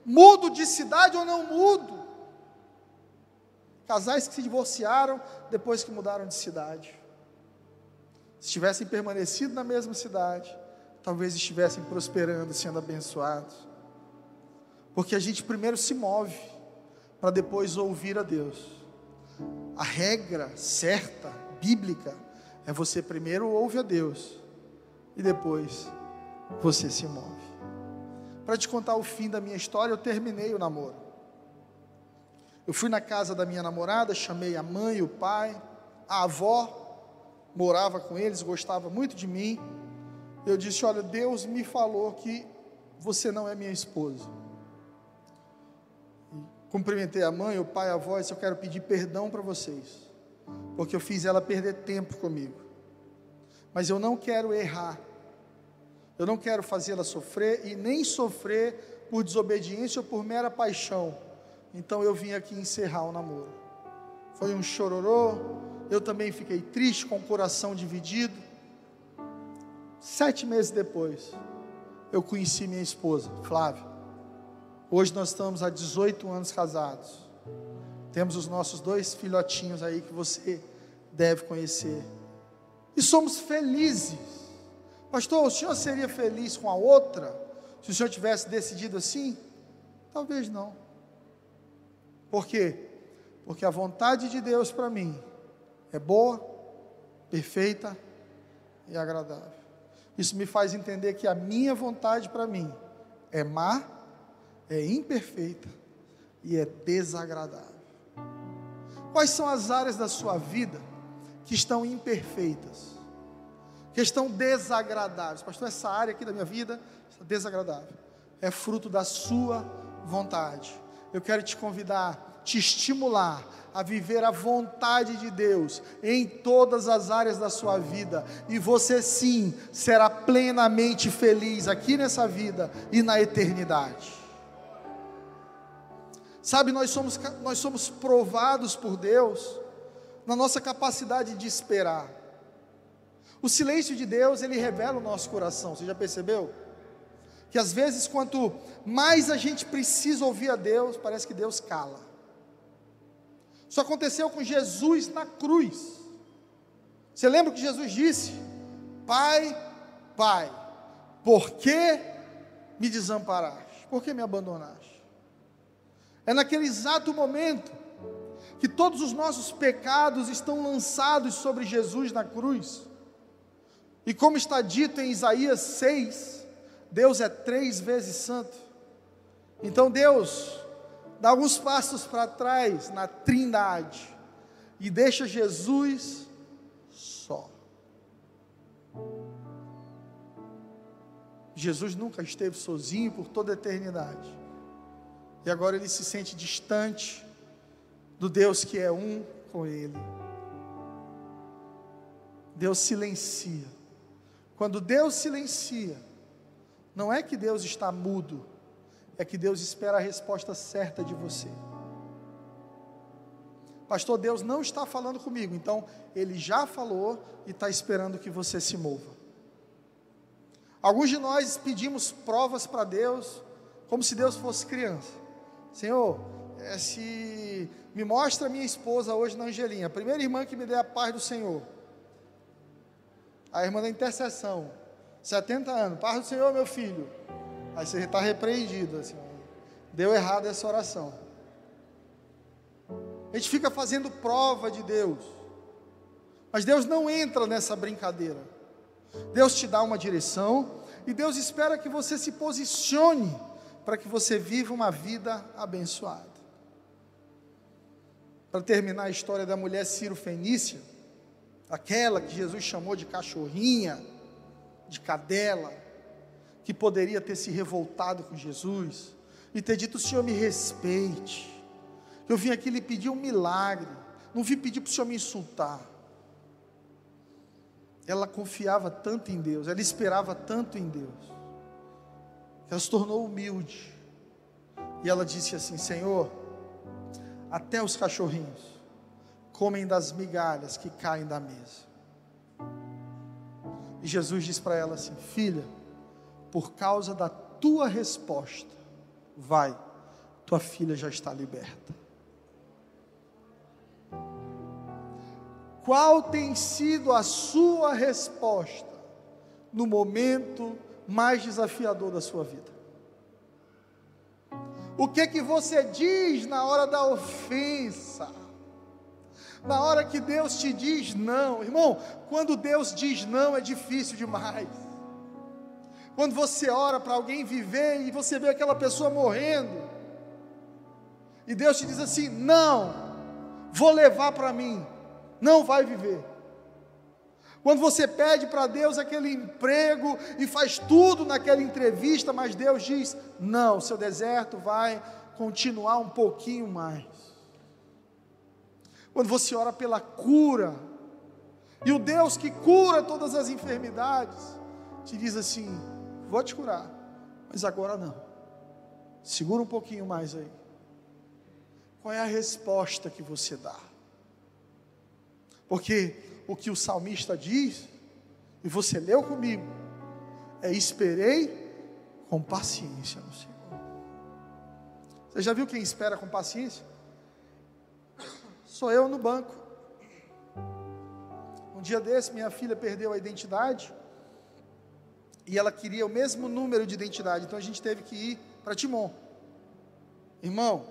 Mudo 0.05 0.49
de 0.49 0.65
cidade 0.65 1.15
ou 1.15 1.25
não 1.25 1.45
mudo? 1.45 2.01
Casais 3.87 4.27
que 4.27 4.33
se 4.33 4.41
divorciaram 4.41 5.21
depois 5.49 5.83
que 5.83 5.91
mudaram 5.91 6.25
de 6.27 6.33
cidade. 6.33 6.99
Se 8.39 8.49
tivessem 8.49 8.87
permanecido 8.87 9.53
na 9.53 9.63
mesma 9.63 9.93
cidade, 9.93 10.55
talvez 11.03 11.35
estivessem 11.35 11.83
prosperando, 11.83 12.53
sendo 12.53 12.79
abençoados. 12.79 13.55
Porque 14.95 15.15
a 15.15 15.19
gente 15.19 15.43
primeiro 15.43 15.77
se 15.77 15.93
move 15.93 16.35
para 17.19 17.29
depois 17.29 17.77
ouvir 17.77 18.17
a 18.17 18.23
Deus. 18.23 18.57
A 19.77 19.83
regra 19.83 20.51
certa, 20.57 21.29
bíblica, 21.61 22.15
é 22.65 22.73
você 22.73 23.01
primeiro 23.01 23.49
ouve 23.49 23.79
a 23.79 23.81
Deus 23.81 24.39
e 25.15 25.23
depois 25.23 25.87
você 26.61 26.89
se 26.89 27.05
move. 27.05 27.41
Para 28.45 28.57
te 28.57 28.67
contar 28.67 28.95
o 28.95 29.03
fim 29.03 29.29
da 29.29 29.39
minha 29.39 29.55
história, 29.55 29.93
eu 29.93 29.97
terminei 29.97 30.53
o 30.53 30.59
namoro. 30.59 30.95
Eu 32.67 32.73
fui 32.73 32.89
na 32.89 33.01
casa 33.01 33.33
da 33.33 33.45
minha 33.45 33.63
namorada, 33.63 34.13
chamei 34.13 34.55
a 34.55 34.63
mãe, 34.63 35.01
o 35.01 35.07
pai, 35.07 35.59
a 36.07 36.23
avó, 36.23 36.81
morava 37.55 37.99
com 37.99 38.17
eles, 38.17 38.41
gostava 38.41 38.89
muito 38.89 39.15
de 39.15 39.27
mim. 39.27 39.59
Eu 40.45 40.57
disse: 40.57 40.85
Olha, 40.85 41.01
Deus 41.01 41.45
me 41.45 41.63
falou 41.63 42.13
que 42.13 42.45
você 42.99 43.31
não 43.31 43.47
é 43.47 43.55
minha 43.55 43.71
esposa. 43.71 44.29
Cumprimentei 46.69 47.23
a 47.23 47.31
mãe, 47.31 47.59
o 47.59 47.65
pai, 47.65 47.89
a 47.89 47.95
avó, 47.95 48.17
e 48.17 48.21
disse, 48.21 48.31
eu 48.31 48.37
quero 48.37 48.55
pedir 48.55 48.79
perdão 48.81 49.29
para 49.29 49.41
vocês, 49.41 50.07
porque 50.75 50.95
eu 50.95 50.99
fiz 50.99 51.25
ela 51.25 51.41
perder 51.41 51.73
tempo 51.83 52.17
comigo. 52.17 52.59
Mas 53.73 53.89
eu 53.89 53.99
não 53.99 54.17
quero 54.17 54.53
errar, 54.53 54.99
eu 56.17 56.25
não 56.25 56.37
quero 56.37 56.61
fazê-la 56.61 57.03
sofrer 57.03 57.65
e 57.65 57.75
nem 57.75 58.03
sofrer 58.03 59.07
por 59.09 59.23
desobediência 59.23 60.01
ou 60.01 60.05
por 60.07 60.23
mera 60.23 60.51
paixão. 60.51 61.17
Então 61.73 62.03
eu 62.03 62.13
vim 62.13 62.33
aqui 62.33 62.55
encerrar 62.55 63.03
o 63.03 63.11
namoro. 63.11 63.49
Foi 64.35 64.53
um 64.53 64.63
chororô, 64.63 65.35
eu 65.89 66.01
também 66.01 66.31
fiquei 66.31 66.61
triste, 66.61 67.05
com 67.05 67.17
o 67.17 67.21
coração 67.21 67.75
dividido. 67.75 68.33
Sete 69.99 70.45
meses 70.45 70.71
depois, 70.71 71.31
eu 72.11 72.23
conheci 72.23 72.67
minha 72.67 72.81
esposa, 72.81 73.29
Flávia. 73.43 73.83
Hoje 74.89 75.13
nós 75.13 75.29
estamos 75.29 75.63
há 75.63 75.69
18 75.69 76.29
anos 76.29 76.51
casados. 76.51 77.30
Temos 78.13 78.35
os 78.35 78.47
nossos 78.47 78.81
dois 78.81 79.13
filhotinhos 79.13 79.81
aí 79.81 80.01
que 80.01 80.13
você 80.13 80.61
deve 81.11 81.43
conhecer. 81.43 82.03
E 82.95 83.01
somos 83.01 83.39
felizes. 83.39 84.19
Pastor, 85.11 85.45
o 85.45 85.51
senhor 85.51 85.75
seria 85.75 86.09
feliz 86.09 86.57
com 86.57 86.69
a 86.69 86.75
outra? 86.75 87.33
Se 87.81 87.91
o 87.91 87.93
senhor 87.93 88.09
tivesse 88.09 88.49
decidido 88.49 88.97
assim? 88.97 89.37
Talvez 90.13 90.49
não. 90.49 90.75
Por 92.29 92.45
quê? 92.45 92.87
Porque 93.45 93.65
a 93.65 93.69
vontade 93.69 94.29
de 94.29 94.39
Deus 94.39 94.71
para 94.71 94.89
mim 94.89 95.17
é 95.91 95.99
boa, 95.99 96.39
perfeita 97.29 97.97
e 98.87 98.97
agradável. 98.97 99.51
Isso 100.17 100.35
me 100.35 100.45
faz 100.45 100.73
entender 100.73 101.13
que 101.15 101.27
a 101.27 101.33
minha 101.33 101.73
vontade 101.73 102.29
para 102.29 102.45
mim 102.45 102.71
é 103.31 103.43
má, 103.43 103.83
é 104.69 104.85
imperfeita 104.85 105.67
e 106.43 106.57
é 106.57 106.65
desagradável. 106.65 107.80
Quais 109.11 109.29
são 109.29 109.47
as 109.47 109.69
áreas 109.69 109.97
da 109.97 110.07
sua 110.07 110.37
vida 110.37 110.79
que 111.45 111.53
estão 111.53 111.85
imperfeitas? 111.85 112.91
Que 113.93 114.01
estão 114.01 114.29
desagradáveis? 114.29 115.41
Pastor, 115.41 115.67
essa 115.67 115.89
área 115.89 116.11
aqui 116.11 116.23
da 116.23 116.31
minha 116.31 116.45
vida 116.45 116.79
está 117.09 117.23
desagradável. 117.25 117.93
É 118.41 118.49
fruto 118.49 118.89
da 118.89 119.03
sua 119.03 119.65
vontade. 120.05 120.73
Eu 121.13 121.19
quero 121.19 121.43
te 121.43 121.57
convidar, 121.57 122.41
te 122.43 122.57
estimular 122.57 123.43
a 123.73 123.83
viver 123.83 124.23
a 124.23 124.31
vontade 124.31 125.17
de 125.17 125.29
Deus 125.29 125.81
em 126.01 126.25
todas 126.25 126.87
as 126.87 127.09
áreas 127.09 127.37
da 127.37 127.49
sua 127.49 127.77
vida, 127.77 128.25
e 128.49 128.59
você 128.59 129.01
sim 129.01 129.53
será 129.71 130.09
plenamente 130.09 131.09
feliz 131.09 131.67
aqui 131.67 131.95
nessa 131.95 132.27
vida 132.27 132.71
e 132.91 133.01
na 133.01 133.21
eternidade. 133.21 134.20
Sabe, 136.41 136.71
nós 136.71 136.89
somos, 136.89 137.19
nós 137.41 137.57
somos 137.59 137.89
provados 137.89 138.75
por 138.75 138.97
Deus 138.97 139.59
na 140.25 140.35
nossa 140.35 140.59
capacidade 140.59 141.35
de 141.35 141.47
esperar. 141.47 142.09
O 143.41 143.49
silêncio 143.49 143.95
de 143.95 144.05
Deus, 144.05 144.41
ele 144.41 144.57
revela 144.57 144.97
o 144.97 145.01
nosso 145.01 145.29
coração, 145.29 145.75
você 145.75 145.85
já 145.85 145.95
percebeu? 145.95 146.53
Que 147.49 147.59
às 147.59 147.73
vezes, 147.73 148.07
quanto 148.07 148.53
mais 148.85 149.29
a 149.29 149.37
gente 149.37 149.65
precisa 149.65 150.25
ouvir 150.25 150.49
a 150.49 150.55
Deus, 150.55 150.95
parece 150.95 151.27
que 151.27 151.33
Deus 151.33 151.59
cala. 151.59 151.99
Isso 153.69 153.81
aconteceu 153.81 154.29
com 154.29 154.43
Jesus 154.43 155.07
na 155.07 155.25
cruz. 155.25 155.99
Você 157.13 157.27
lembra 157.27 157.53
que 157.53 157.61
Jesus 157.61 157.91
disse? 157.91 158.33
Pai, 159.05 159.55
Pai, 160.15 160.51
por 161.23 161.51
que 161.51 161.99
me 162.79 162.89
desamparaste? 162.89 163.87
Por 163.89 164.01
que 164.01 164.13
me 164.13 164.21
abandonaste? 164.21 164.80
É 166.31 166.33
naquele 166.33 166.65
exato 166.65 167.13
momento 167.13 167.73
que 168.57 168.69
todos 168.69 169.01
os 169.01 169.11
nossos 169.11 169.51
pecados 169.51 170.29
estão 170.29 170.63
lançados 170.63 171.35
sobre 171.35 171.65
Jesus 171.65 172.13
na 172.13 172.23
cruz. 172.23 172.83
E 174.05 174.13
como 174.13 174.37
está 174.37 174.61
dito 174.61 175.01
em 175.01 175.11
Isaías 175.11 175.59
6, 175.59 176.47
Deus 176.89 177.19
é 177.19 177.27
três 177.27 177.81
vezes 177.81 178.15
santo. 178.15 178.55
Então 179.61 179.91
Deus 179.91 180.57
dá 181.19 181.31
alguns 181.31 181.57
passos 181.57 182.05
para 182.05 182.25
trás 182.25 182.89
na 182.91 183.09
Trindade 183.09 184.17
e 184.79 184.89
deixa 184.89 185.27
Jesus 185.27 186.27
só. 186.91 187.49
Jesus 191.53 191.93
nunca 191.93 192.21
esteve 192.23 192.55
sozinho 192.55 193.11
por 193.11 193.27
toda 193.27 193.51
a 193.51 193.53
eternidade. 193.53 194.40
E 195.45 195.49
agora 195.49 195.75
ele 195.75 195.89
se 195.89 196.03
sente 196.05 196.35
distante 196.35 197.25
do 198.19 198.29
Deus 198.29 198.63
que 198.63 198.77
é 198.77 198.91
um 198.91 199.25
com 199.51 199.65
ele. 199.65 199.97
Deus 202.55 202.77
silencia. 202.77 203.65
Quando 204.55 204.79
Deus 204.79 205.15
silencia, 205.15 205.97
não 206.95 207.11
é 207.11 207.23
que 207.23 207.35
Deus 207.35 207.63
está 207.63 207.91
mudo, 207.91 208.45
é 209.17 209.25
que 209.25 209.37
Deus 209.37 209.61
espera 209.61 209.97
a 209.97 209.99
resposta 209.99 210.53
certa 210.53 211.03
de 211.03 211.15
você. 211.15 211.47
Pastor, 213.87 214.17
Deus 214.17 214.41
não 214.41 214.61
está 214.61 214.85
falando 214.85 215.19
comigo, 215.19 215.55
então 215.55 215.83
Ele 216.15 216.37
já 216.37 216.67
falou 216.67 217.23
e 217.45 217.51
está 217.51 217.69
esperando 217.69 218.19
que 218.19 218.29
você 218.29 218.61
se 218.61 218.77
mova. 218.77 219.11
Alguns 220.81 221.09
de 221.09 221.17
nós 221.17 221.57
pedimos 221.57 222.11
provas 222.11 222.65
para 222.65 222.83
Deus, 222.83 223.41
como 223.89 224.01
se 224.01 224.15
Deus 224.15 224.35
fosse 224.35 224.65
criança. 224.65 225.20
Senhor, 225.71 226.19
é, 226.59 226.77
se 226.77 227.69
me 227.95 228.03
mostra 228.03 228.49
minha 228.49 228.65
esposa 228.65 229.15
hoje 229.15 229.37
na 229.37 229.45
Angelinha, 229.45 229.87
a 229.87 229.89
primeira 229.89 230.21
irmã 230.21 230.45
que 230.45 230.55
me 230.55 230.65
dê 230.65 230.75
a 230.75 230.83
paz 230.83 231.13
do 231.13 231.19
Senhor, 231.19 231.61
a 233.51 233.63
irmã 233.65 233.81
da 233.81 233.89
intercessão, 233.89 234.71
70 235.21 235.71
anos, 235.71 235.99
paz 235.99 236.19
do 236.19 236.25
Senhor, 236.25 236.53
meu 236.53 236.65
filho. 236.65 237.09
Aí 237.75 237.85
você 237.85 237.99
está 237.99 238.19
repreendido. 238.19 238.97
Assim, 238.97 239.15
deu 239.93 240.13
errado 240.13 240.47
essa 240.47 240.67
oração. 240.67 241.13
A 243.31 243.37
gente 243.37 243.49
fica 243.49 243.69
fazendo 243.69 244.09
prova 244.09 244.69
de 244.69 244.83
Deus. 244.83 245.19
Mas 246.51 246.65
Deus 246.65 246.85
não 246.85 247.09
entra 247.09 247.47
nessa 247.47 247.75
brincadeira. 247.75 248.39
Deus 249.33 249.55
te 249.55 249.67
dá 249.67 249.81
uma 249.81 249.97
direção 249.97 250.81
e 251.07 251.13
Deus 251.13 251.37
espera 251.37 251.77
que 251.77 251.89
você 251.89 252.17
se 252.17 252.33
posicione 252.33 253.33
para 253.85 253.97
que 253.97 254.07
você 254.07 254.37
viva 254.37 254.73
uma 254.73 254.91
vida 254.91 255.43
abençoada. 255.55 256.29
Para 258.51 258.61
terminar 258.61 259.03
a 259.03 259.09
história 259.09 259.45
da 259.45 259.55
mulher 259.55 259.85
Ciro 259.85 260.15
Fenícia, 260.15 260.79
aquela 261.69 262.19
que 262.19 262.35
Jesus 262.35 262.63
chamou 262.63 262.95
de 262.95 263.05
cachorrinha, 263.05 263.99
de 264.89 264.99
cadela, 264.99 265.73
que 266.63 266.73
poderia 266.73 267.21
ter 267.21 267.35
se 267.35 267.49
revoltado 267.49 268.23
com 268.23 268.35
Jesus 268.35 269.15
e 269.53 269.61
ter 269.61 269.77
dito: 269.77 269.95
O 269.95 269.99
Senhor 269.99 270.23
me 270.23 270.33
respeite. 270.33 271.49
Eu 272.27 272.37
vim 272.37 272.51
aqui 272.51 272.69
lhe 272.69 272.81
pedir 272.81 273.09
um 273.09 273.15
milagre, 273.15 273.87
não 274.33 274.43
vim 274.43 274.57
pedir 274.57 274.81
para 274.81 274.89
o 274.89 274.91
Senhor 274.91 275.07
me 275.07 275.15
insultar. 275.15 275.81
Ela 278.05 278.27
confiava 278.27 278.91
tanto 278.91 279.31
em 279.31 279.41
Deus, 279.41 279.67
ela 279.67 279.81
esperava 279.81 280.35
tanto 280.35 280.77
em 280.77 280.87
Deus, 280.89 281.30
ela 282.71 282.79
se 282.79 282.89
tornou 282.89 283.25
humilde. 283.25 283.93
E 285.03 285.09
ela 285.09 285.25
disse 285.25 285.55
assim: 285.55 285.77
Senhor, 285.77 286.31
até 287.51 287.83
os 287.83 287.97
cachorrinhos 287.97 288.81
comem 289.51 289.85
das 289.85 290.13
migalhas 290.13 290.77
que 290.77 290.89
caem 290.89 291.25
da 291.25 291.39
mesa. 291.39 291.91
E 294.01 294.07
Jesus 294.07 294.45
diz 294.45 294.57
para 294.57 294.75
ela 294.75 294.95
assim: 294.95 295.13
Filha, 295.15 295.65
por 296.49 296.71
causa 296.71 297.13
da 297.13 297.27
tua 297.27 297.89
resposta, 297.89 298.71
vai, 299.35 299.77
tua 300.45 300.59
filha 300.59 300.95
já 300.95 301.09
está 301.09 301.33
liberta. 301.33 301.93
Qual 305.83 306.23
tem 306.23 306.55
sido 306.55 307.11
a 307.11 307.21
sua 307.21 307.93
resposta 307.93 308.87
no 309.73 309.85
momento 309.85 310.77
mais 311.11 311.43
desafiador 311.43 312.11
da 312.11 312.21
sua 312.21 312.43
vida? 312.43 312.71
O 314.97 315.07
que 315.07 315.27
que 315.27 315.41
você 315.41 315.83
diz 315.83 316.45
na 316.45 316.63
hora 316.63 316.87
da 316.87 317.05
ofensa? 317.05 318.29
Na 319.63 319.83
hora 319.83 320.03
que 320.03 320.19
Deus 320.19 320.59
te 320.59 320.73
diz 320.73 321.13
não, 321.13 321.61
irmão, 321.61 321.99
quando 322.29 322.55
Deus 322.55 322.95
diz 322.95 323.25
não 323.25 323.55
é 323.55 323.61
difícil 323.61 324.17
demais. 324.17 324.67
Quando 326.15 326.33
você 326.33 326.69
ora 326.69 326.99
para 326.99 327.13
alguém 327.13 327.43
viver 327.43 328.01
e 328.01 328.11
você 328.11 328.39
vê 328.39 328.49
aquela 328.49 328.75
pessoa 328.75 329.09
morrendo, 329.09 329.89
e 331.47 331.53
Deus 331.53 331.77
te 331.77 331.85
diz 331.85 331.99
assim: 331.99 332.29
não, 332.29 332.93
vou 333.71 333.91
levar 333.91 334.31
para 334.31 334.51
mim, 334.51 334.85
não 335.39 335.63
vai 335.63 335.85
viver. 335.85 336.23
Quando 337.63 337.79
você 337.79 338.07
pede 338.07 338.47
para 338.47 338.65
Deus 338.65 338.97
aquele 338.97 339.31
emprego 339.31 340.17
e 340.39 340.47
faz 340.47 340.79
tudo 340.79 341.23
naquela 341.23 341.61
entrevista, 341.61 342.33
mas 342.33 342.55
Deus 342.55 342.83
diz: 342.83 343.15
não, 343.39 343.79
seu 343.79 343.97
deserto 343.97 344.57
vai 344.57 345.01
continuar 345.37 345.99
um 345.99 346.09
pouquinho 346.09 346.67
mais. 346.67 347.05
Quando 349.13 349.27
você 349.27 349.55
ora 349.55 349.71
pela 349.71 349.99
cura, 349.99 350.73
e 351.85 351.91
o 351.91 351.99
Deus 351.99 352.37
que 352.37 352.49
cura 352.49 353.03
todas 353.03 353.35
as 353.35 353.49
enfermidades, 353.49 354.57
te 355.05 355.15
diz 355.15 355.35
assim: 355.35 355.69
vou 356.29 356.43
te 356.43 356.55
curar, 356.55 356.89
mas 357.49 357.63
agora 357.63 357.95
não. 357.95 358.15
Segura 359.23 359.61
um 359.61 359.67
pouquinho 359.67 360.05
mais 360.05 360.35
aí. 360.35 360.51
Qual 362.01 362.11
é 362.11 362.19
a 362.19 362.25
resposta 362.25 363.07
que 363.07 363.21
você 363.21 363.55
dá? 363.55 363.77
Porque 365.67 366.30
o 366.47 366.55
que 366.55 366.69
o 366.69 366.75
salmista 366.75 367.37
diz, 367.37 367.87
e 368.63 368.69
você 368.69 368.99
leu 368.99 369.23
comigo, 369.23 369.63
é: 370.61 370.71
esperei 370.71 371.71
com 372.29 372.41
paciência 372.41 373.21
no 373.21 373.33
Senhor. 373.33 373.51
Você 375.31 375.41
já 375.41 375.53
viu 375.53 375.65
quem 375.65 375.81
espera 375.81 376.17
com 376.17 376.27
paciência? 376.27 376.83
Sou 378.65 378.91
eu 378.91 379.07
no 379.07 379.17
banco. 379.17 379.55
Um 381.75 381.81
dia 381.81 381.99
desse, 381.99 382.33
minha 382.33 382.51
filha 382.51 382.75
perdeu 382.75 383.13
a 383.13 383.17
identidade 383.17 383.93
e 385.47 385.57
ela 385.57 385.71
queria 385.71 386.05
o 386.05 386.09
mesmo 386.09 386.47
número 386.47 386.85
de 386.85 386.93
identidade, 386.93 387.45
então 387.45 387.57
a 387.57 387.61
gente 387.61 387.81
teve 387.81 388.03
que 388.03 388.15
ir 388.15 388.39
para 388.63 388.75
Timon. 388.75 389.11
Irmão, 390.41 390.85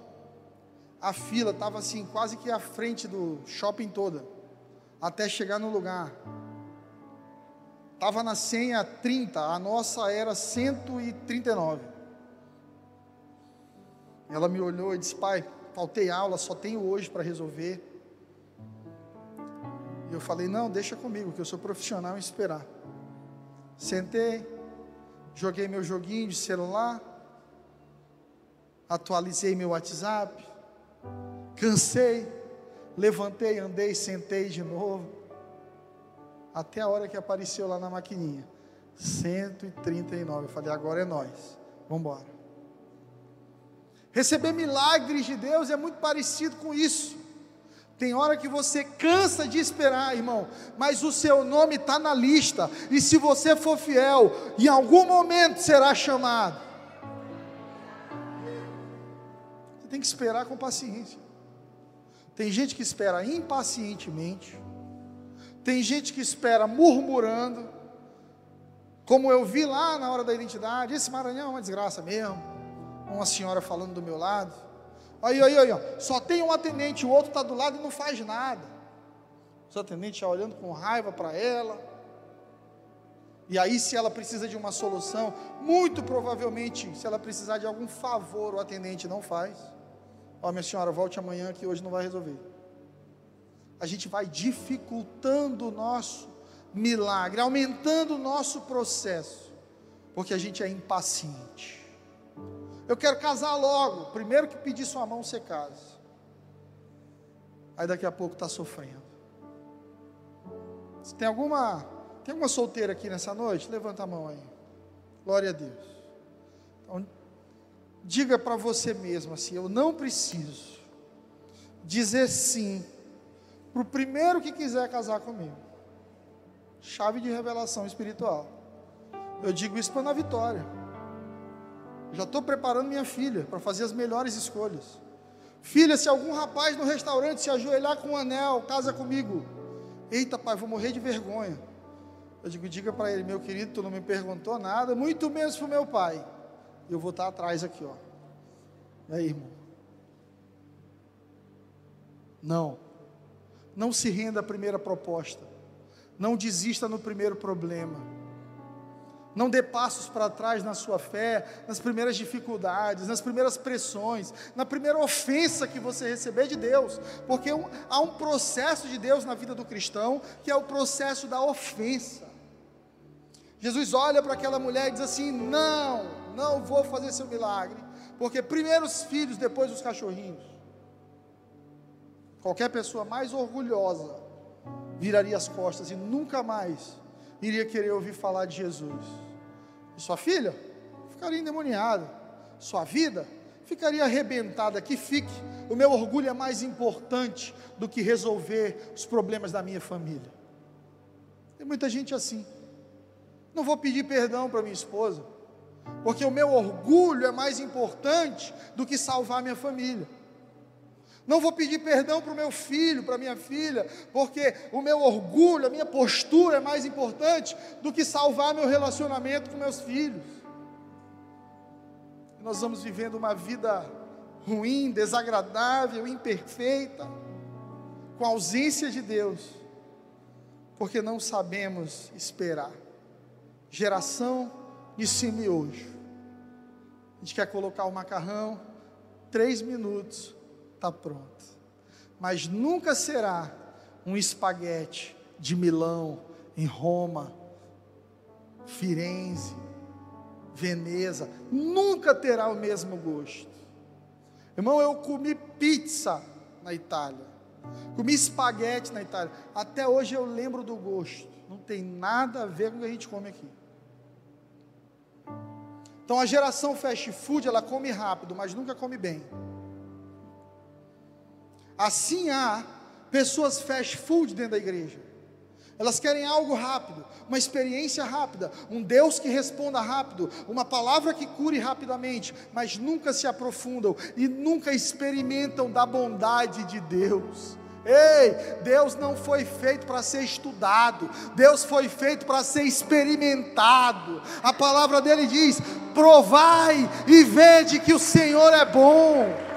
a 1.01 1.13
fila 1.13 1.51
estava 1.51 1.79
assim, 1.79 2.05
quase 2.07 2.37
que 2.37 2.51
à 2.51 2.59
frente 2.59 3.09
do 3.09 3.41
shopping 3.47 3.89
toda, 3.89 4.25
até 5.01 5.29
chegar 5.29 5.59
no 5.59 5.71
lugar. 5.71 6.13
Estava 7.95 8.23
na 8.23 8.35
senha 8.35 8.83
30, 8.83 9.41
a 9.41 9.59
nossa 9.59 10.11
era 10.11 10.35
139. 10.35 11.83
Ela 14.29 14.49
me 14.49 14.61
olhou 14.61 14.95
e 14.95 14.99
disse: 14.99 15.15
Pai, 15.15 15.45
faltei 15.75 16.11
aula, 16.11 16.39
só 16.39 16.55
tenho 16.55 16.83
hoje 16.83 17.11
para 17.11 17.23
resolver. 17.23 17.83
E 20.11 20.15
eu 20.15 20.21
falei: 20.21 20.49
Não, 20.49 20.71
deixa 20.71 20.97
comigo, 20.97 21.33
que 21.33 21.41
eu 21.41 21.45
sou 21.45 21.59
profissional 21.59 22.17
em 22.17 22.21
esperar. 22.21 22.65
Sentei, 23.77 24.47
joguei 25.35 25.69
meu 25.69 25.83
joguinho 25.83 26.29
de 26.29 26.37
celular, 26.37 27.03
atualizei 28.89 29.55
meu 29.55 29.71
WhatsApp, 29.71 30.47
cansei, 31.57 32.40
levantei, 33.01 33.59
andei, 33.59 33.95
sentei 33.95 34.51
de 34.51 34.63
novo, 34.63 35.09
até 36.55 36.83
a 36.83 36.89
hora 36.89 37.09
que 37.09 37.17
apareceu 37.17 37.67
lá 37.67 37.79
na 37.79 37.89
maquininha. 37.89 38.47
139. 38.95 40.45
Eu 40.45 40.49
falei, 40.51 40.71
agora 40.71 41.01
é 41.01 41.05
nós. 41.07 41.59
Vamos 41.89 42.03
embora. 42.03 42.27
Receber 44.13 44.53
milagres 44.53 45.25
de 45.25 45.35
Deus 45.35 45.71
é 45.71 45.77
muito 45.77 45.97
parecido 45.97 46.57
com 46.57 46.75
isso. 46.75 47.17
Tem 47.97 48.13
hora 48.13 48.37
que 48.37 48.49
você 48.49 48.85
cansa 48.85 49.49
de 49.49 49.59
esperar, 49.59 50.15
irmão, 50.15 50.49
mas 50.77 51.03
o 51.03 51.11
seu 51.11 51.43
nome 51.43 51.77
está 51.77 51.99
na 51.99 52.13
lista, 52.15 52.71
e 52.91 53.01
se 53.01 53.19
você 53.19 53.55
for 53.55 53.77
fiel, 53.77 54.33
em 54.59 54.69
algum 54.69 55.07
momento 55.07 55.59
será 55.59 55.95
chamado. 55.95 56.61
Você 59.81 59.89
tem 59.89 60.01
que 60.01 60.07
esperar 60.07 60.47
com 60.47 60.57
paciência. 60.57 61.30
Tem 62.41 62.51
gente 62.51 62.75
que 62.75 62.81
espera 62.81 63.23
impacientemente, 63.23 64.59
tem 65.63 65.83
gente 65.83 66.11
que 66.15 66.23
espera 66.23 66.67
murmurando, 66.67 67.69
como 69.05 69.31
eu 69.31 69.45
vi 69.45 69.67
lá 69.67 69.99
na 69.99 70.11
hora 70.11 70.25
da 70.25 70.33
identidade, 70.33 70.95
esse 70.95 71.11
Maranhão 71.11 71.49
é 71.49 71.51
uma 71.51 71.61
desgraça 71.61 72.01
mesmo. 72.01 72.43
Uma 73.07 73.27
senhora 73.27 73.61
falando 73.61 73.93
do 73.93 74.01
meu 74.01 74.17
lado. 74.17 74.55
Aí, 75.21 75.43
aí, 75.43 75.59
aí, 75.59 75.71
ó. 75.71 75.79
só 75.99 76.19
tem 76.19 76.43
um 76.43 76.51
atendente, 76.51 77.05
o 77.05 77.11
outro 77.11 77.29
está 77.29 77.43
do 77.43 77.53
lado 77.53 77.77
e 77.77 77.83
não 77.83 77.91
faz 77.91 78.19
nada. 78.25 78.65
Os 79.69 79.77
atendentes 79.77 80.21
já 80.21 80.27
olhando 80.27 80.55
com 80.55 80.73
raiva 80.73 81.13
para 81.13 81.37
ela. 81.37 81.79
E 83.51 83.59
aí, 83.59 83.79
se 83.79 83.97
ela 83.97 84.11
precisa 84.11 84.49
de 84.49 84.57
uma 84.57 84.73
solução, 84.73 85.35
muito 85.61 86.03
provavelmente, 86.03 86.97
se 86.97 87.07
ela 87.07 87.19
precisar 87.19 87.59
de 87.59 87.67
algum 87.67 87.87
favor, 87.87 88.55
o 88.55 88.61
atendente 88.61 89.07
não 89.07 89.21
faz. 89.21 89.59
Ó, 90.43 90.51
minha 90.51 90.63
senhora, 90.63 90.91
volte 90.91 91.19
amanhã 91.19 91.53
que 91.53 91.67
hoje 91.67 91.83
não 91.83 91.91
vai 91.91 92.03
resolver. 92.03 92.39
A 93.79 93.87
gente 93.87 94.09
vai 94.09 94.27
dificultando 94.27 95.69
o 95.69 95.71
nosso 95.71 96.29
milagre, 96.73 97.41
aumentando 97.41 98.15
o 98.15 98.19
nosso 98.19 98.63
processo, 98.63 99.53
porque 100.15 100.33
a 100.33 100.39
gente 100.39 100.63
é 100.63 100.69
impaciente. 100.69 101.81
Eu 102.89 102.97
quero 102.97 103.19
casar 103.19 103.55
logo. 103.57 104.07
Primeiro 104.13 104.49
que 104.49 104.57
pedir 104.57 104.85
sua 104.85 105.07
mão, 105.07 105.23
você 105.23 105.39
casa. 105.41 105.99
Aí 107.77 107.87
daqui 107.87 108.05
a 108.05 108.13
pouco 108.13 108.35
está 108.35 108.49
sofrendo. 108.49 109.03
Se 111.03 111.15
tem 111.15 111.29
alguma, 111.29 111.83
tem 112.25 112.33
alguma 112.33 112.49
solteira 112.49 112.93
aqui 112.93 113.09
nessa 113.09 113.35
noite? 113.35 113.71
Levanta 113.71 114.03
a 114.03 114.07
mão 114.07 114.29
aí. 114.29 114.43
Glória 115.25 115.51
a 115.51 115.53
Deus. 115.53 115.87
Então, 116.85 117.07
diga 118.05 118.39
para 118.39 118.57
você 118.57 118.95
mesmo 118.95 119.35
assim: 119.35 119.57
eu 119.57 119.69
não 119.69 119.93
preciso 119.95 120.79
dizer 121.85 122.29
sim 122.29 122.85
para 123.73 123.83
o 123.83 123.85
primeiro 123.85 124.41
que 124.41 124.53
quiser 124.53 124.89
casar 124.89 125.21
comigo. 125.21 125.57
Chave 126.81 127.21
de 127.21 127.31
revelação 127.31 127.87
espiritual. 127.87 128.49
Eu 129.43 129.53
digo 129.53 129.79
isso 129.79 129.93
para 129.93 130.03
na 130.03 130.13
vitória. 130.13 130.65
Já 132.13 132.25
estou 132.25 132.43
preparando 132.43 132.89
minha 132.89 133.05
filha 133.05 133.45
para 133.45 133.59
fazer 133.59 133.85
as 133.85 133.93
melhores 133.93 134.35
escolhas. 134.35 134.99
Filha, 135.63 135.97
se 135.97 136.09
algum 136.09 136.33
rapaz 136.33 136.77
no 136.77 136.85
restaurante 136.85 137.43
se 137.43 137.51
ajoelhar 137.51 137.99
com 137.99 138.11
um 138.11 138.17
anel, 138.17 138.63
casa 138.63 138.93
comigo. 138.93 139.45
Eita, 140.11 140.39
pai, 140.39 140.57
vou 140.57 140.69
morrer 140.69 140.91
de 140.91 140.99
vergonha. 140.99 141.59
Eu 142.43 142.49
digo, 142.49 142.69
diga 142.69 142.93
para 142.93 143.13
ele, 143.13 143.23
meu 143.23 143.39
querido, 143.39 143.73
tu 143.73 143.83
não 143.83 143.91
me 143.91 144.01
perguntou 144.01 144.59
nada, 144.59 144.95
muito 144.95 145.29
menos 145.29 145.57
para 145.57 145.67
o 145.67 145.69
meu 145.69 145.87
pai. 145.87 146.25
Eu 146.91 146.99
vou 146.99 147.11
estar 147.11 147.29
atrás 147.29 147.63
aqui, 147.63 147.85
ó. 147.85 147.95
E 149.09 149.15
aí, 149.15 149.27
irmão? 149.27 149.49
Não. 152.43 152.79
Não 153.77 153.93
se 153.93 154.11
renda 154.11 154.41
à 154.41 154.43
primeira 154.43 154.79
proposta. 154.79 155.47
Não 156.19 156.37
desista 156.37 156.89
no 156.89 156.99
primeiro 156.99 157.37
problema. 157.37 157.99
Não 159.35 159.49
dê 159.49 159.63
passos 159.63 160.09
para 160.09 160.29
trás 160.29 160.65
na 160.65 160.75
sua 160.75 160.99
fé, 160.99 161.47
nas 161.69 161.79
primeiras 161.79 162.17
dificuldades, 162.17 163.07
nas 163.07 163.21
primeiras 163.21 163.57
pressões, 163.57 164.35
na 164.57 164.67
primeira 164.67 164.99
ofensa 164.99 165.69
que 165.69 165.79
você 165.79 166.11
receber 166.11 166.49
de 166.49 166.57
Deus, 166.57 167.01
porque 167.29 167.51
há 167.89 168.01
um 168.01 168.09
processo 168.15 168.89
de 168.89 168.99
Deus 168.99 169.25
na 169.25 169.35
vida 169.35 169.55
do 169.55 169.65
cristão, 169.65 170.21
que 170.43 170.51
é 170.51 170.57
o 170.57 170.65
processo 170.65 171.29
da 171.29 171.41
ofensa. 171.41 172.29
Jesus 173.61 173.95
olha 173.95 174.21
para 174.21 174.33
aquela 174.33 174.59
mulher 174.59 174.89
e 174.89 174.93
diz 174.93 175.01
assim: 175.01 175.31
Não, 175.31 176.20
não 176.35 176.63
vou 176.63 176.85
fazer 176.85 177.13
seu 177.13 177.27
milagre, 177.27 177.83
porque 178.19 178.43
primeiro 178.43 178.85
os 178.85 179.03
filhos, 179.05 179.37
depois 179.37 179.71
os 179.71 179.83
cachorrinhos. 179.83 180.43
Qualquer 182.41 182.71
pessoa 182.71 183.05
mais 183.05 183.33
orgulhosa 183.33 184.15
viraria 184.99 185.37
as 185.37 185.49
costas 185.49 185.91
e 185.91 185.95
nunca 185.95 186.43
mais 186.43 186.99
iria 187.43 187.65
querer 187.65 187.91
ouvir 187.91 188.13
falar 188.13 188.47
de 188.47 188.57
Jesus. 188.57 189.05
E 189.97 190.01
sua 190.01 190.17
filha 190.17 190.55
ficaria 191.11 191.39
endemoniada. 191.39 192.09
Sua 192.59 192.85
vida 192.85 193.27
ficaria 193.65 194.05
arrebentada. 194.05 194.81
Que 194.81 194.97
fique, 194.97 195.33
o 195.69 195.77
meu 195.77 195.91
orgulho 195.91 196.29
é 196.29 196.33
mais 196.33 196.63
importante 196.63 197.55
do 197.79 197.89
que 197.89 198.03
resolver 198.03 198.93
os 198.95 199.07
problemas 199.07 199.53
da 199.53 199.63
minha 199.63 199.81
família. 199.81 200.31
Tem 201.57 201.67
muita 201.67 201.89
gente 201.89 202.15
assim. 202.15 202.45
Não 203.55 203.65
vou 203.65 203.77
pedir 203.77 204.05
perdão 204.05 204.49
para 204.49 204.63
minha 204.63 204.73
esposa, 204.73 205.23
porque 206.03 206.25
o 206.25 206.31
meu 206.31 206.53
orgulho 206.53 207.27
é 207.27 207.31
mais 207.31 207.61
importante 207.61 208.55
do 208.75 208.87
que 208.87 208.97
salvar 208.97 209.43
minha 209.43 209.57
família. 209.57 210.07
Não 211.27 211.41
vou 211.41 211.53
pedir 211.53 211.79
perdão 211.79 212.21
para 212.21 212.33
o 212.33 212.37
meu 212.37 212.51
filho, 212.51 213.05
para 213.05 213.19
minha 213.19 213.37
filha, 213.37 213.87
porque 214.13 214.55
o 214.73 214.81
meu 214.81 215.01
orgulho, 215.01 215.67
a 215.67 215.71
minha 215.71 215.87
postura 215.87 216.57
é 216.57 216.61
mais 216.61 216.85
importante 216.85 217.57
do 217.83 217.93
que 217.93 218.05
salvar 218.05 218.55
meu 218.55 218.67
relacionamento 218.67 219.51
com 219.51 219.57
meus 219.57 219.81
filhos. 219.81 220.23
Nós 222.43 222.61
vamos 222.61 222.83
vivendo 222.83 223.15
uma 223.17 223.35
vida 223.35 223.85
ruim, 224.47 224.91
desagradável, 224.91 226.07
imperfeita, 226.07 227.07
com 228.19 228.25
ausência 228.25 228.91
de 228.91 229.03
Deus, 229.03 229.41
porque 230.79 231.03
não 231.03 231.21
sabemos 231.21 232.11
esperar. 232.17 232.73
Geração 233.71 234.51
de 235.07 235.49
hoje. 235.49 235.87
A 237.17 237.25
gente 237.25 237.35
quer 237.35 237.47
colocar 237.47 237.85
o 237.85 237.93
macarrão, 237.93 238.61
três 239.31 239.63
minutos, 239.63 240.35
está 240.75 240.93
pronto. 240.93 241.45
Mas 242.19 242.47
nunca 242.47 242.95
será 242.95 243.51
um 244.05 244.17
espaguete 244.17 245.17
de 245.39 245.57
Milão, 245.57 246.21
em 246.57 246.67
Roma, 246.67 247.33
Firenze, 248.67 249.57
Veneza, 250.55 251.29
nunca 251.51 252.15
terá 252.15 252.49
o 252.49 252.55
mesmo 252.55 252.97
gosto. 252.97 253.49
Irmão, 254.57 254.81
eu 254.81 254.97
comi 254.97 255.35
pizza 255.35 256.23
na 256.63 256.75
Itália, 256.75 257.27
comi 257.97 258.13
espaguete 258.13 258.93
na 258.93 259.01
Itália, 259.01 259.33
até 259.55 259.89
hoje 259.89 260.15
eu 260.15 260.27
lembro 260.27 260.63
do 260.63 260.77
gosto, 260.77 261.27
não 261.49 261.57
tem 261.57 261.83
nada 261.83 262.43
a 262.43 262.47
ver 262.47 262.71
com 262.71 262.77
o 262.77 262.81
que 262.81 262.87
a 262.87 262.91
gente 262.91 263.09
come 263.09 263.29
aqui. 263.31 263.60
Então 266.11 266.19
a 266.19 266.27
geração 266.27 266.75
fast 266.75 267.13
food, 267.13 267.47
ela 267.47 267.63
come 267.63 267.89
rápido, 267.93 268.35
mas 268.35 268.53
nunca 268.53 268.75
come 268.75 268.99
bem. 268.99 269.23
Assim 271.79 272.31
há 272.31 272.65
pessoas 273.13 273.61
fast 273.61 273.97
food 273.97 274.35
dentro 274.35 274.51
da 274.51 274.57
igreja. 274.59 274.99
Elas 275.79 276.01
querem 276.01 276.25
algo 276.25 276.53
rápido, 276.53 277.07
uma 277.29 277.39
experiência 277.39 278.03
rápida, 278.03 278.51
um 278.69 278.83
Deus 278.83 279.21
que 279.21 279.29
responda 279.29 279.81
rápido, 279.81 280.29
uma 280.49 280.65
palavra 280.65 281.15
que 281.15 281.29
cure 281.29 281.61
rapidamente, 281.61 282.35
mas 282.53 282.77
nunca 282.77 283.13
se 283.13 283.29
aprofundam 283.29 283.95
e 284.17 284.27
nunca 284.27 284.73
experimentam 284.73 285.71
da 285.71 285.87
bondade 285.87 286.65
de 286.65 286.81
Deus. 286.81 287.57
Ei, 287.85 288.33
Deus 288.63 288.95
não 288.95 289.17
foi 289.17 289.45
feito 289.45 289.87
para 289.87 290.03
ser 290.03 290.23
estudado, 290.23 291.09
Deus 291.35 291.65
foi 291.65 291.89
feito 291.89 292.27
para 292.27 292.45
ser 292.45 292.63
experimentado. 292.63 294.21
A 294.43 294.53
palavra 294.53 295.01
dele 295.01 295.27
diz: 295.27 295.61
provai 295.95 296.89
e 297.07 297.25
vede 297.25 297.81
que 297.81 297.95
o 297.95 297.99
Senhor 297.99 298.53
é 298.53 298.67
bom. 298.67 299.51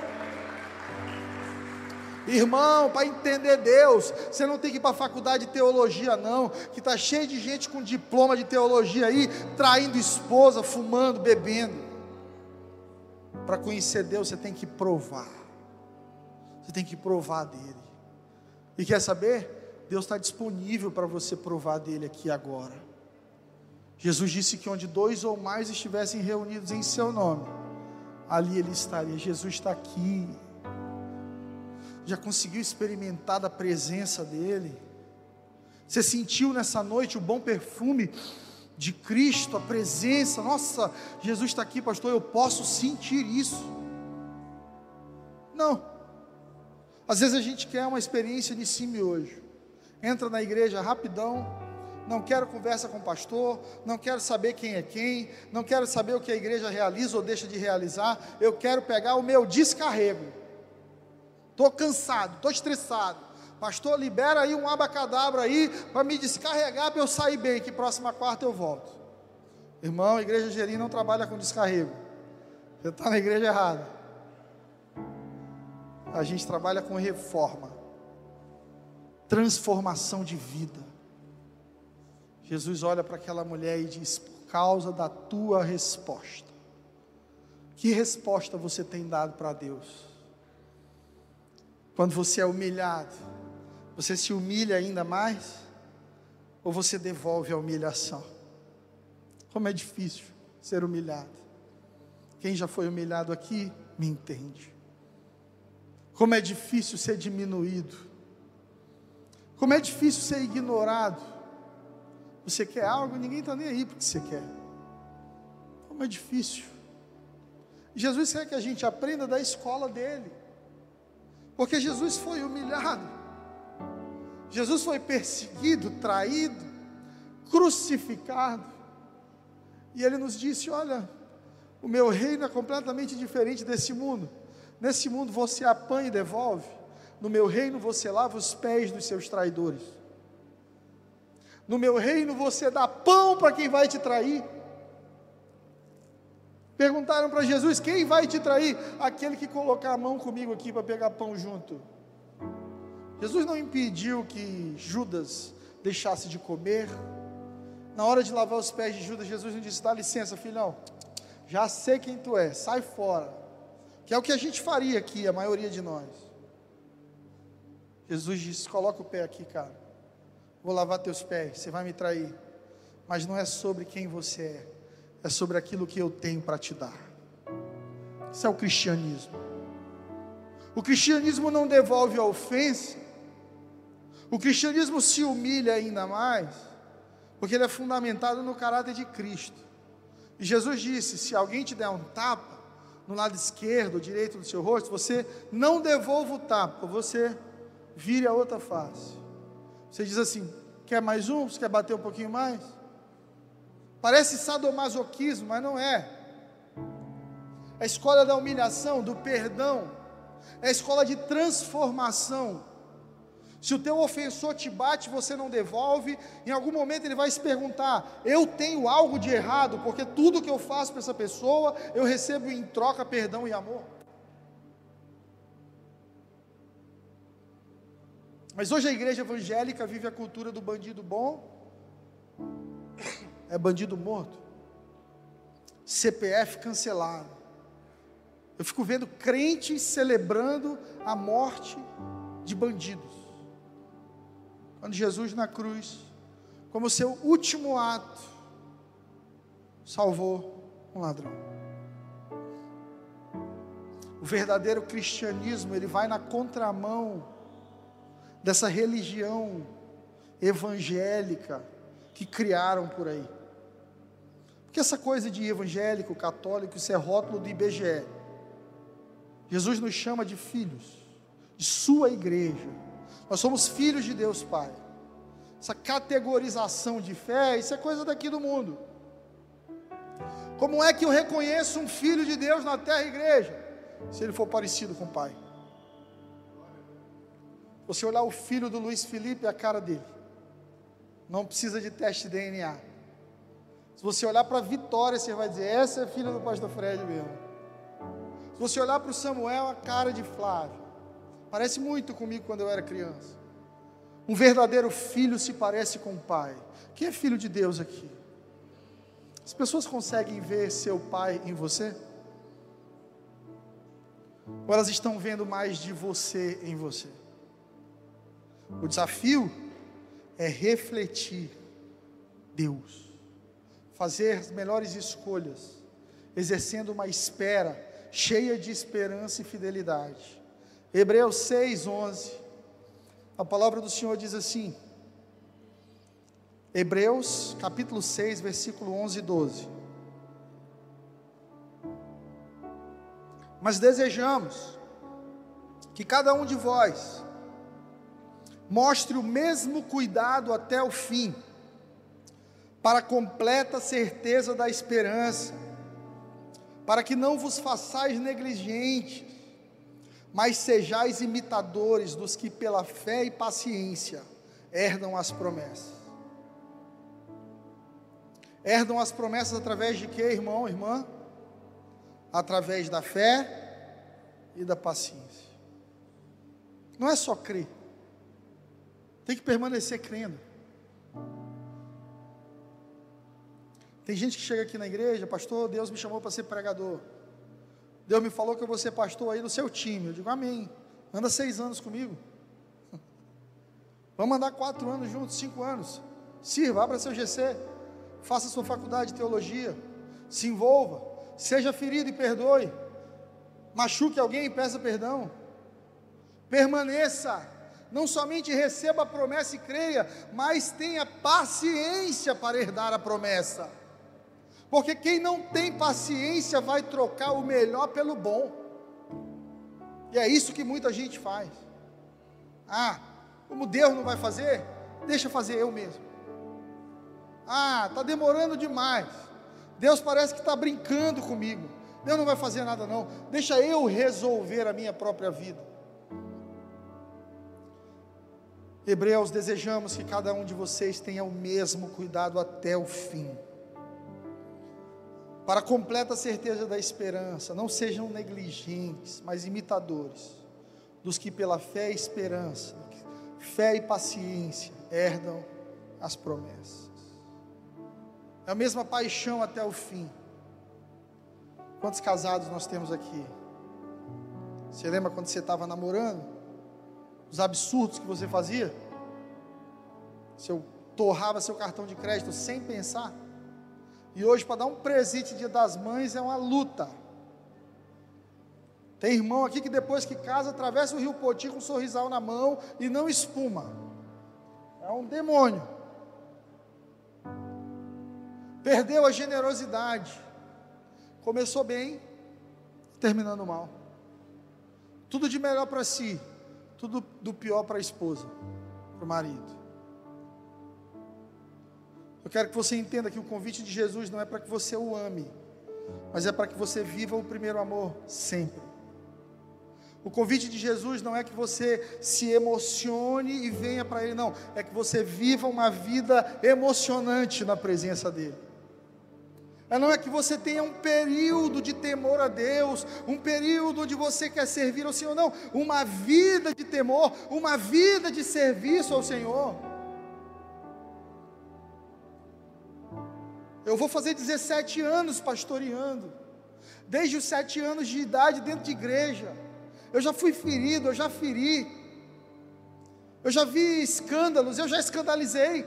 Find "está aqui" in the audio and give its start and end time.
29.56-30.28, 41.52-41.82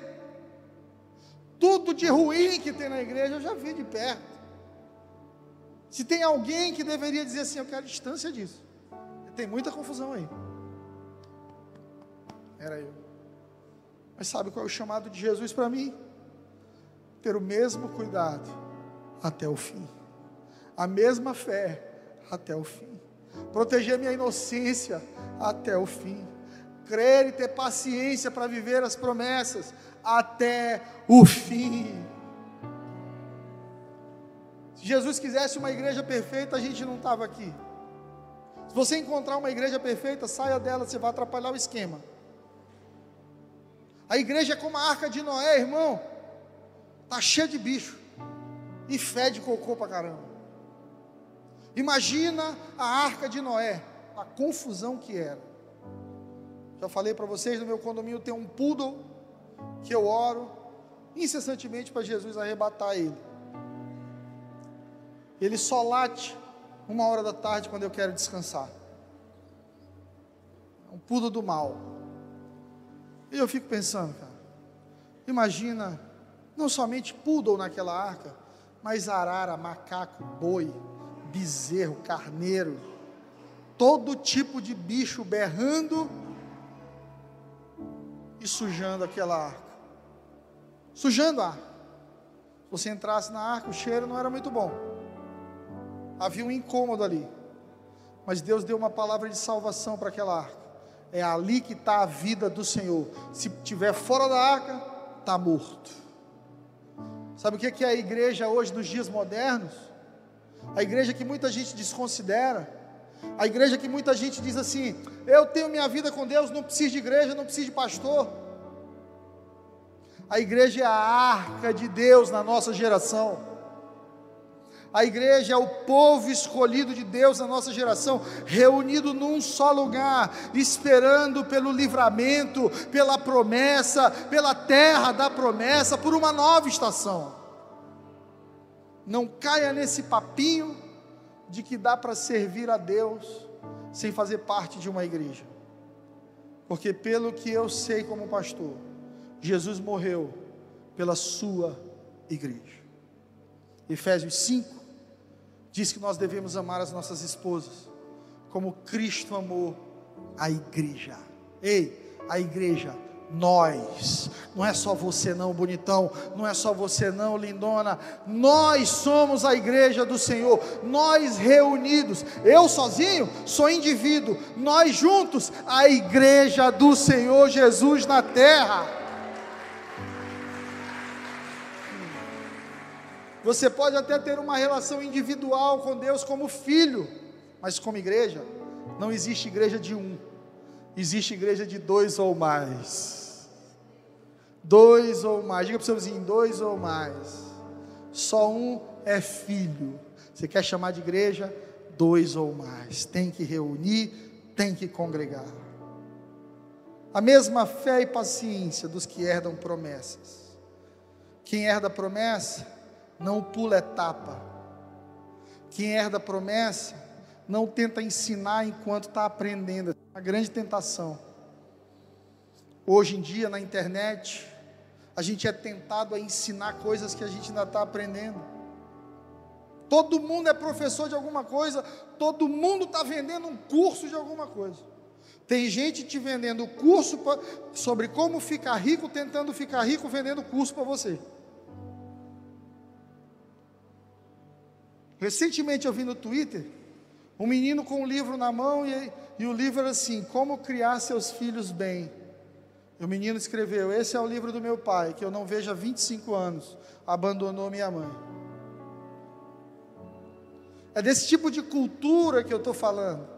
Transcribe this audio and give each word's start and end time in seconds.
Tudo 1.59 1.95
de 1.95 2.07
ruim 2.07 2.61
que 2.61 2.73
tem 2.73 2.89
na 2.89 3.01
igreja 3.01 3.35
eu 3.35 3.41
já 3.41 3.55
vi 3.55 3.73
de 3.73 3.85
perto. 3.85 4.37
Se 5.89 6.05
tem 6.05 6.23
alguém 6.23 6.75
que 6.75 6.85
deveria 6.85 7.25
dizer 7.25 7.41
assim, 7.41 7.59
eu 7.59 7.65
quero 7.65 7.87
distância 7.87 8.31
disso. 8.31 8.63
Tem 9.35 9.47
muita 9.47 9.73
confusão 9.73 10.13
aí. 10.13 10.29
Era 12.59 12.79
eu. 12.79 12.93
Mas 14.17 14.29
sabe 14.29 14.51
qual 14.51 14.65
é 14.65 14.67
o 14.67 14.69
chamado 14.69 15.09
de 15.09 15.19
Jesus 15.19 15.53
para 15.53 15.69
mim? 15.71 15.95
Ter 17.27 17.35
o 17.35 17.41
mesmo 17.41 17.89
cuidado 17.89 18.49
até 19.21 19.49
o 19.49 19.57
fim. 19.57 19.85
A 20.77 20.87
mesma 20.87 21.35
fé 21.35 21.83
até 22.31 22.55
o 22.55 22.63
fim. 22.63 23.01
Proteger 23.53 23.99
minha 23.99 24.13
inocência 24.13 25.03
até 25.41 25.77
o 25.77 25.87
fim. 25.87 26.25
Crer 26.85 27.27
e 27.27 27.33
ter 27.33 27.49
paciência 27.49 28.31
para 28.31 28.47
viver 28.47 28.81
as 28.85 28.95
promessas 28.95 29.75
até 30.05 30.81
o 31.09 31.27
fim. 31.27 32.07
Se 34.77 34.87
Jesus 34.87 35.19
quisesse 35.19 35.59
uma 35.59 35.73
igreja 35.73 36.05
perfeita, 36.05 36.55
a 36.55 36.61
gente 36.61 36.85
não 36.85 36.95
estava 36.95 37.25
aqui. 37.25 37.53
Se 38.69 38.75
você 38.77 38.99
encontrar 38.99 39.37
uma 39.37 39.51
igreja 39.51 39.81
perfeita, 39.81 40.29
saia 40.29 40.61
dela, 40.61 40.87
você 40.87 40.97
vai 40.97 41.11
atrapalhar 41.11 41.51
o 41.51 41.57
esquema. 41.57 42.01
A 44.09 44.17
igreja 44.17 44.53
é 44.53 44.57
como 44.57 44.77
a 44.77 44.91
arca 44.91 45.11
de 45.11 45.23
Noé, 45.23 45.59
irmão. 45.59 46.15
Tá 47.09 47.21
cheia 47.21 47.47
de 47.47 47.59
bicho 47.59 47.99
e 48.89 48.99
fede 48.99 49.41
cocô 49.41 49.77
pra 49.77 49.89
caramba. 49.89 50.25
Imagina 51.75 52.57
a 52.79 52.85
arca 53.05 53.29
de 53.29 53.41
Noé, 53.41 53.83
a 54.17 54.25
confusão 54.25 54.97
que 54.97 55.17
era. 55.17 55.41
Já 56.81 56.89
falei 56.89 57.15
para 57.15 57.27
vocês, 57.27 57.61
no 57.61 57.67
meu 57.67 57.79
condomínio 57.79 58.21
tem 58.21 58.33
um 58.33 58.47
poodle 58.47 59.05
que 59.83 59.95
eu 59.95 60.07
oro 60.07 60.51
incessantemente 61.15 61.91
para 61.93 62.03
Jesus 62.03 62.37
arrebatar 62.37 62.95
ele. 62.95 63.17
Ele 65.41 65.57
só 65.59 65.83
late 65.83 66.37
uma 66.89 67.07
hora 67.07 67.23
da 67.23 67.33
tarde 67.33 67.69
quando 67.69 67.83
eu 67.83 67.91
quero 67.91 68.13
descansar. 68.13 68.69
É 70.91 70.95
um 70.95 70.99
pulo 70.99 71.31
do 71.31 71.43
mal. 71.43 71.77
E 73.31 73.39
eu 73.39 73.49
fico 73.49 73.69
pensando, 73.69 74.15
cara, 74.15 74.33
imagina, 75.27 76.01
não 76.57 76.69
somente 76.69 77.13
poodle 77.13 77.59
naquela 77.59 77.93
arca, 77.93 78.35
mas 78.83 79.09
arara, 79.09 79.57
macaco, 79.57 80.25
boi, 80.41 80.73
bezerro, 81.33 81.97
carneiro, 81.97 82.79
todo 83.77 84.17
tipo 84.17 84.61
de 84.61 84.75
bicho 84.75 85.25
berrando 85.25 86.09
e 88.41 88.49
sujando 88.49 89.05
aquela 89.05 89.47
arca. 89.47 89.67
Sujando 90.95 91.43
a 91.43 91.49
arca. 91.49 91.67
Se 92.65 92.71
você 92.71 92.91
entrasse 92.91 93.33
na 93.33 93.41
arca, 93.41 93.69
o 93.69 93.73
cheiro 93.73 94.07
não 94.07 94.19
era 94.19 94.31
muito 94.31 94.51
bom. 94.51 94.71
Havia 96.19 96.45
um 96.45 96.51
incômodo 96.51 97.05
ali. 97.05 97.29
Mas 98.25 98.41
Deus 98.41 98.65
deu 98.65 98.77
uma 98.77 98.91
palavra 98.91 99.29
de 99.29 99.37
salvação 99.37 99.97
para 99.97 100.09
aquela 100.09 100.41
arca. 100.41 100.67
É 101.13 101.23
ali 101.23 101.61
que 101.61 101.75
está 101.75 102.03
a 102.03 102.07
vida 102.07 102.51
do 102.51 102.65
Senhor. 102.65 103.07
Se 103.33 103.49
estiver 103.49 103.93
fora 103.93 104.29
da 104.29 104.39
arca, 104.39 104.83
está 105.21 105.39
morto. 105.39 106.06
Sabe 107.37 107.57
o 107.57 107.61
que 107.61 107.85
é 107.85 107.89
a 107.89 107.95
igreja 107.95 108.49
hoje 108.49 108.73
nos 108.73 108.87
dias 108.87 109.09
modernos? 109.09 109.73
A 110.75 110.83
igreja 110.83 111.13
que 111.13 111.25
muita 111.25 111.51
gente 111.51 111.77
desconsidera. 111.77 112.69
A 113.39 113.47
igreja 113.47 113.77
que 113.77 113.89
muita 113.89 114.15
gente 114.15 114.41
diz 114.41 114.57
assim: 114.57 114.97
eu 115.27 115.47
tenho 115.47 115.69
minha 115.69 115.87
vida 115.89 116.11
com 116.11 116.27
Deus, 116.27 116.51
não 116.51 116.63
preciso 116.63 116.93
de 116.93 116.99
igreja, 116.99 117.35
não 117.35 117.45
preciso 117.45 117.67
de 117.67 117.73
pastor. 117.73 118.29
A 120.29 120.41
igreja 120.41 120.83
é 120.83 120.87
a 120.87 120.91
arca 120.91 121.73
de 121.73 121.89
Deus 121.89 122.31
na 122.31 122.43
nossa 122.43 122.73
geração. 122.73 123.56
A 124.97 125.05
igreja 125.05 125.53
é 125.53 125.57
o 125.59 125.67
povo 125.67 126.31
escolhido 126.31 126.95
de 126.95 127.05
Deus 127.05 127.39
na 127.39 127.47
nossa 127.47 127.71
geração, 127.71 128.23
reunido 128.47 129.13
num 129.13 129.43
só 129.43 129.71
lugar, 129.71 130.35
esperando 130.55 131.45
pelo 131.45 131.71
livramento, 131.71 132.71
pela 132.91 133.19
promessa, 133.19 134.11
pela 134.11 134.55
terra 134.55 135.13
da 135.13 135.29
promessa, 135.29 135.99
por 135.99 136.15
uma 136.15 136.33
nova 136.33 136.67
estação. 136.67 137.35
Não 139.07 139.27
caia 139.27 139.71
nesse 139.71 140.05
papinho 140.05 140.75
de 141.51 141.63
que 141.63 141.77
dá 141.77 141.95
para 141.95 142.15
servir 142.15 142.71
a 142.71 142.79
Deus 142.79 143.47
sem 143.93 144.11
fazer 144.11 144.39
parte 144.39 144.79
de 144.79 144.89
uma 144.89 145.05
igreja. 145.05 145.45
Porque, 146.67 146.95
pelo 146.95 147.35
que 147.35 147.51
eu 147.51 147.69
sei 147.69 148.03
como 148.03 148.29
pastor, 148.29 148.73
Jesus 149.43 149.79
morreu 149.79 150.33
pela 150.97 151.15
sua 151.15 151.79
igreja. 152.31 152.83
Efésios 153.91 154.35
5 154.37 154.86
diz 155.77 155.93
que 155.93 156.01
nós 156.01 156.17
devemos 156.17 156.57
amar 156.57 156.81
as 156.81 156.91
nossas 156.91 157.21
esposas 157.21 157.87
como 158.49 158.73
Cristo 158.87 159.37
amou 159.37 159.77
a 160.39 160.49
igreja. 160.49 161.19
Ei, 161.63 162.17
a 162.31 162.41
igreja 162.41 162.95
nós, 163.31 164.31
não 164.55 164.65
é 164.65 164.73
só 164.73 164.95
você 164.95 165.35
não, 165.35 165.53
bonitão, 165.53 166.11
não 166.35 166.47
é 166.47 166.55
só 166.55 166.73
você 166.73 167.11
não, 167.11 167.37
lindona, 167.37 167.99
nós 168.27 168.89
somos 168.89 169.45
a 169.45 169.55
igreja 169.55 170.07
do 170.07 170.17
Senhor, 170.17 170.59
nós 170.83 171.37
reunidos, 171.37 172.25
eu 172.43 172.71
sozinho 172.71 173.29
sou 173.45 173.69
indivíduo, 173.69 174.39
nós 174.57 174.97
juntos, 174.97 175.53
a 175.67 175.87
igreja 175.89 176.71
do 176.71 176.97
Senhor 176.97 177.51
Jesus 177.51 178.07
na 178.07 178.23
terra. 178.23 178.96
Você 183.47 183.71
pode 183.71 183.97
até 183.97 184.19
ter 184.19 184.41
uma 184.41 184.57
relação 184.57 185.01
individual 185.01 185.79
com 185.79 185.97
Deus 185.97 186.25
como 186.25 186.49
filho, 186.49 187.07
mas 187.63 187.79
como 187.79 187.97
igreja, 187.97 188.45
não 188.99 189.13
existe 189.13 189.47
igreja 189.47 189.79
de 189.79 189.95
um, 189.95 190.19
existe 190.97 191.35
igreja 191.35 191.65
de 191.65 191.79
dois 191.79 192.19
ou 192.19 192.35
mais. 192.35 193.49
Dois 194.65 195.23
ou 195.23 195.45
mais, 195.45 195.65
diga 195.65 195.79
para 195.79 195.85
o 195.85 195.87
seu 195.87 195.95
vizinho: 195.95 196.21
dois 196.23 196.61
ou 196.61 196.77
mais. 196.77 197.45
Só 198.11 198.51
um 198.51 198.81
é 199.05 199.21
filho. 199.21 200.01
Você 200.35 200.49
quer 200.49 200.65
chamar 200.65 200.91
de 200.91 201.01
igreja? 201.01 201.55
Dois 201.97 202.35
ou 202.35 202.53
mais. 202.53 203.05
Tem 203.05 203.31
que 203.31 203.45
reunir, 203.45 204.09
tem 204.57 204.75
que 204.75 204.89
congregar. 204.89 205.47
A 207.15 207.21
mesma 207.21 207.65
fé 207.65 208.01
e 208.01 208.07
paciência 208.07 208.89
dos 208.89 209.07
que 209.07 209.23
herdam 209.23 209.55
promessas. 209.55 210.59
Quem 211.45 211.69
herda 211.69 211.89
promessa 211.89 212.75
não 213.19 213.43
pula 213.43 213.79
etapa. 213.79 214.41
Quem 215.71 215.93
herda 215.93 216.19
promessa, 216.19 216.95
não 217.49 217.67
tenta 217.67 218.03
ensinar 218.03 218.67
enquanto 218.67 219.09
está 219.09 219.25
aprendendo. 219.25 219.91
É 219.91 219.95
uma 220.15 220.21
grande 220.21 220.51
tentação. 220.51 221.19
Hoje 222.87 223.17
em 223.17 223.21
dia, 223.21 223.49
na 223.49 223.61
internet, 223.61 224.47
a 225.15 225.23
gente 225.23 225.49
é 225.49 225.53
tentado 225.53 226.15
a 226.15 226.21
ensinar 226.21 226.75
coisas 226.75 227.15
que 227.15 227.25
a 227.25 227.27
gente 227.27 227.49
ainda 227.49 227.63
está 227.63 227.83
aprendendo. 227.83 228.41
Todo 229.89 230.21
mundo 230.21 230.49
é 230.49 230.55
professor 230.55 231.09
de 231.09 231.15
alguma 231.15 231.45
coisa, 231.45 231.83
todo 232.19 232.49
mundo 232.49 232.85
está 232.87 233.03
vendendo 233.03 233.47
um 233.47 233.57
curso 233.57 234.09
de 234.09 234.15
alguma 234.15 234.47
coisa. 234.47 234.79
Tem 235.47 235.69
gente 235.69 236.03
te 236.05 236.19
vendendo 236.19 236.67
curso 236.67 237.19
pra, 237.19 237.39
sobre 237.73 238.09
como 238.09 238.41
ficar 238.41 238.75
rico, 238.77 239.09
tentando 239.09 239.53
ficar 239.53 239.83
rico, 239.85 240.09
vendendo 240.09 240.43
curso 240.43 240.75
para 240.75 240.83
você. 240.83 241.19
Recentemente 245.19 245.87
eu 245.87 245.93
vi 245.93 246.05
no 246.05 246.15
Twitter 246.15 246.67
um 247.39 247.47
menino 247.47 247.85
com 247.85 248.03
um 248.03 248.07
livro 248.07 248.37
na 248.37 248.51
mão 248.51 248.87
e, 248.87 249.13
e 249.39 249.47
o 249.47 249.53
livro 249.53 249.81
era 249.81 249.91
assim: 249.91 250.23
Como 250.23 250.59
criar 250.59 251.01
seus 251.01 251.31
filhos 251.31 251.71
bem. 251.71 252.11
E 252.99 253.05
o 253.05 253.09
menino 253.09 253.37
escreveu: 253.37 253.93
Esse 253.93 254.17
é 254.17 254.21
o 254.21 254.27
livro 254.27 254.53
do 254.53 254.61
meu 254.61 254.79
pai, 254.79 255.15
que 255.15 255.25
eu 255.25 255.31
não 255.31 255.47
vejo 255.47 255.71
há 255.71 255.75
25 255.75 256.35
anos, 256.35 256.77
abandonou 257.07 257.71
minha 257.71 257.91
mãe. 257.91 258.11
É 260.95 261.03
desse 261.03 261.29
tipo 261.29 261.51
de 261.51 261.63
cultura 261.63 262.43
que 262.43 262.53
eu 262.53 262.59
estou 262.59 262.73
falando. 262.73 263.29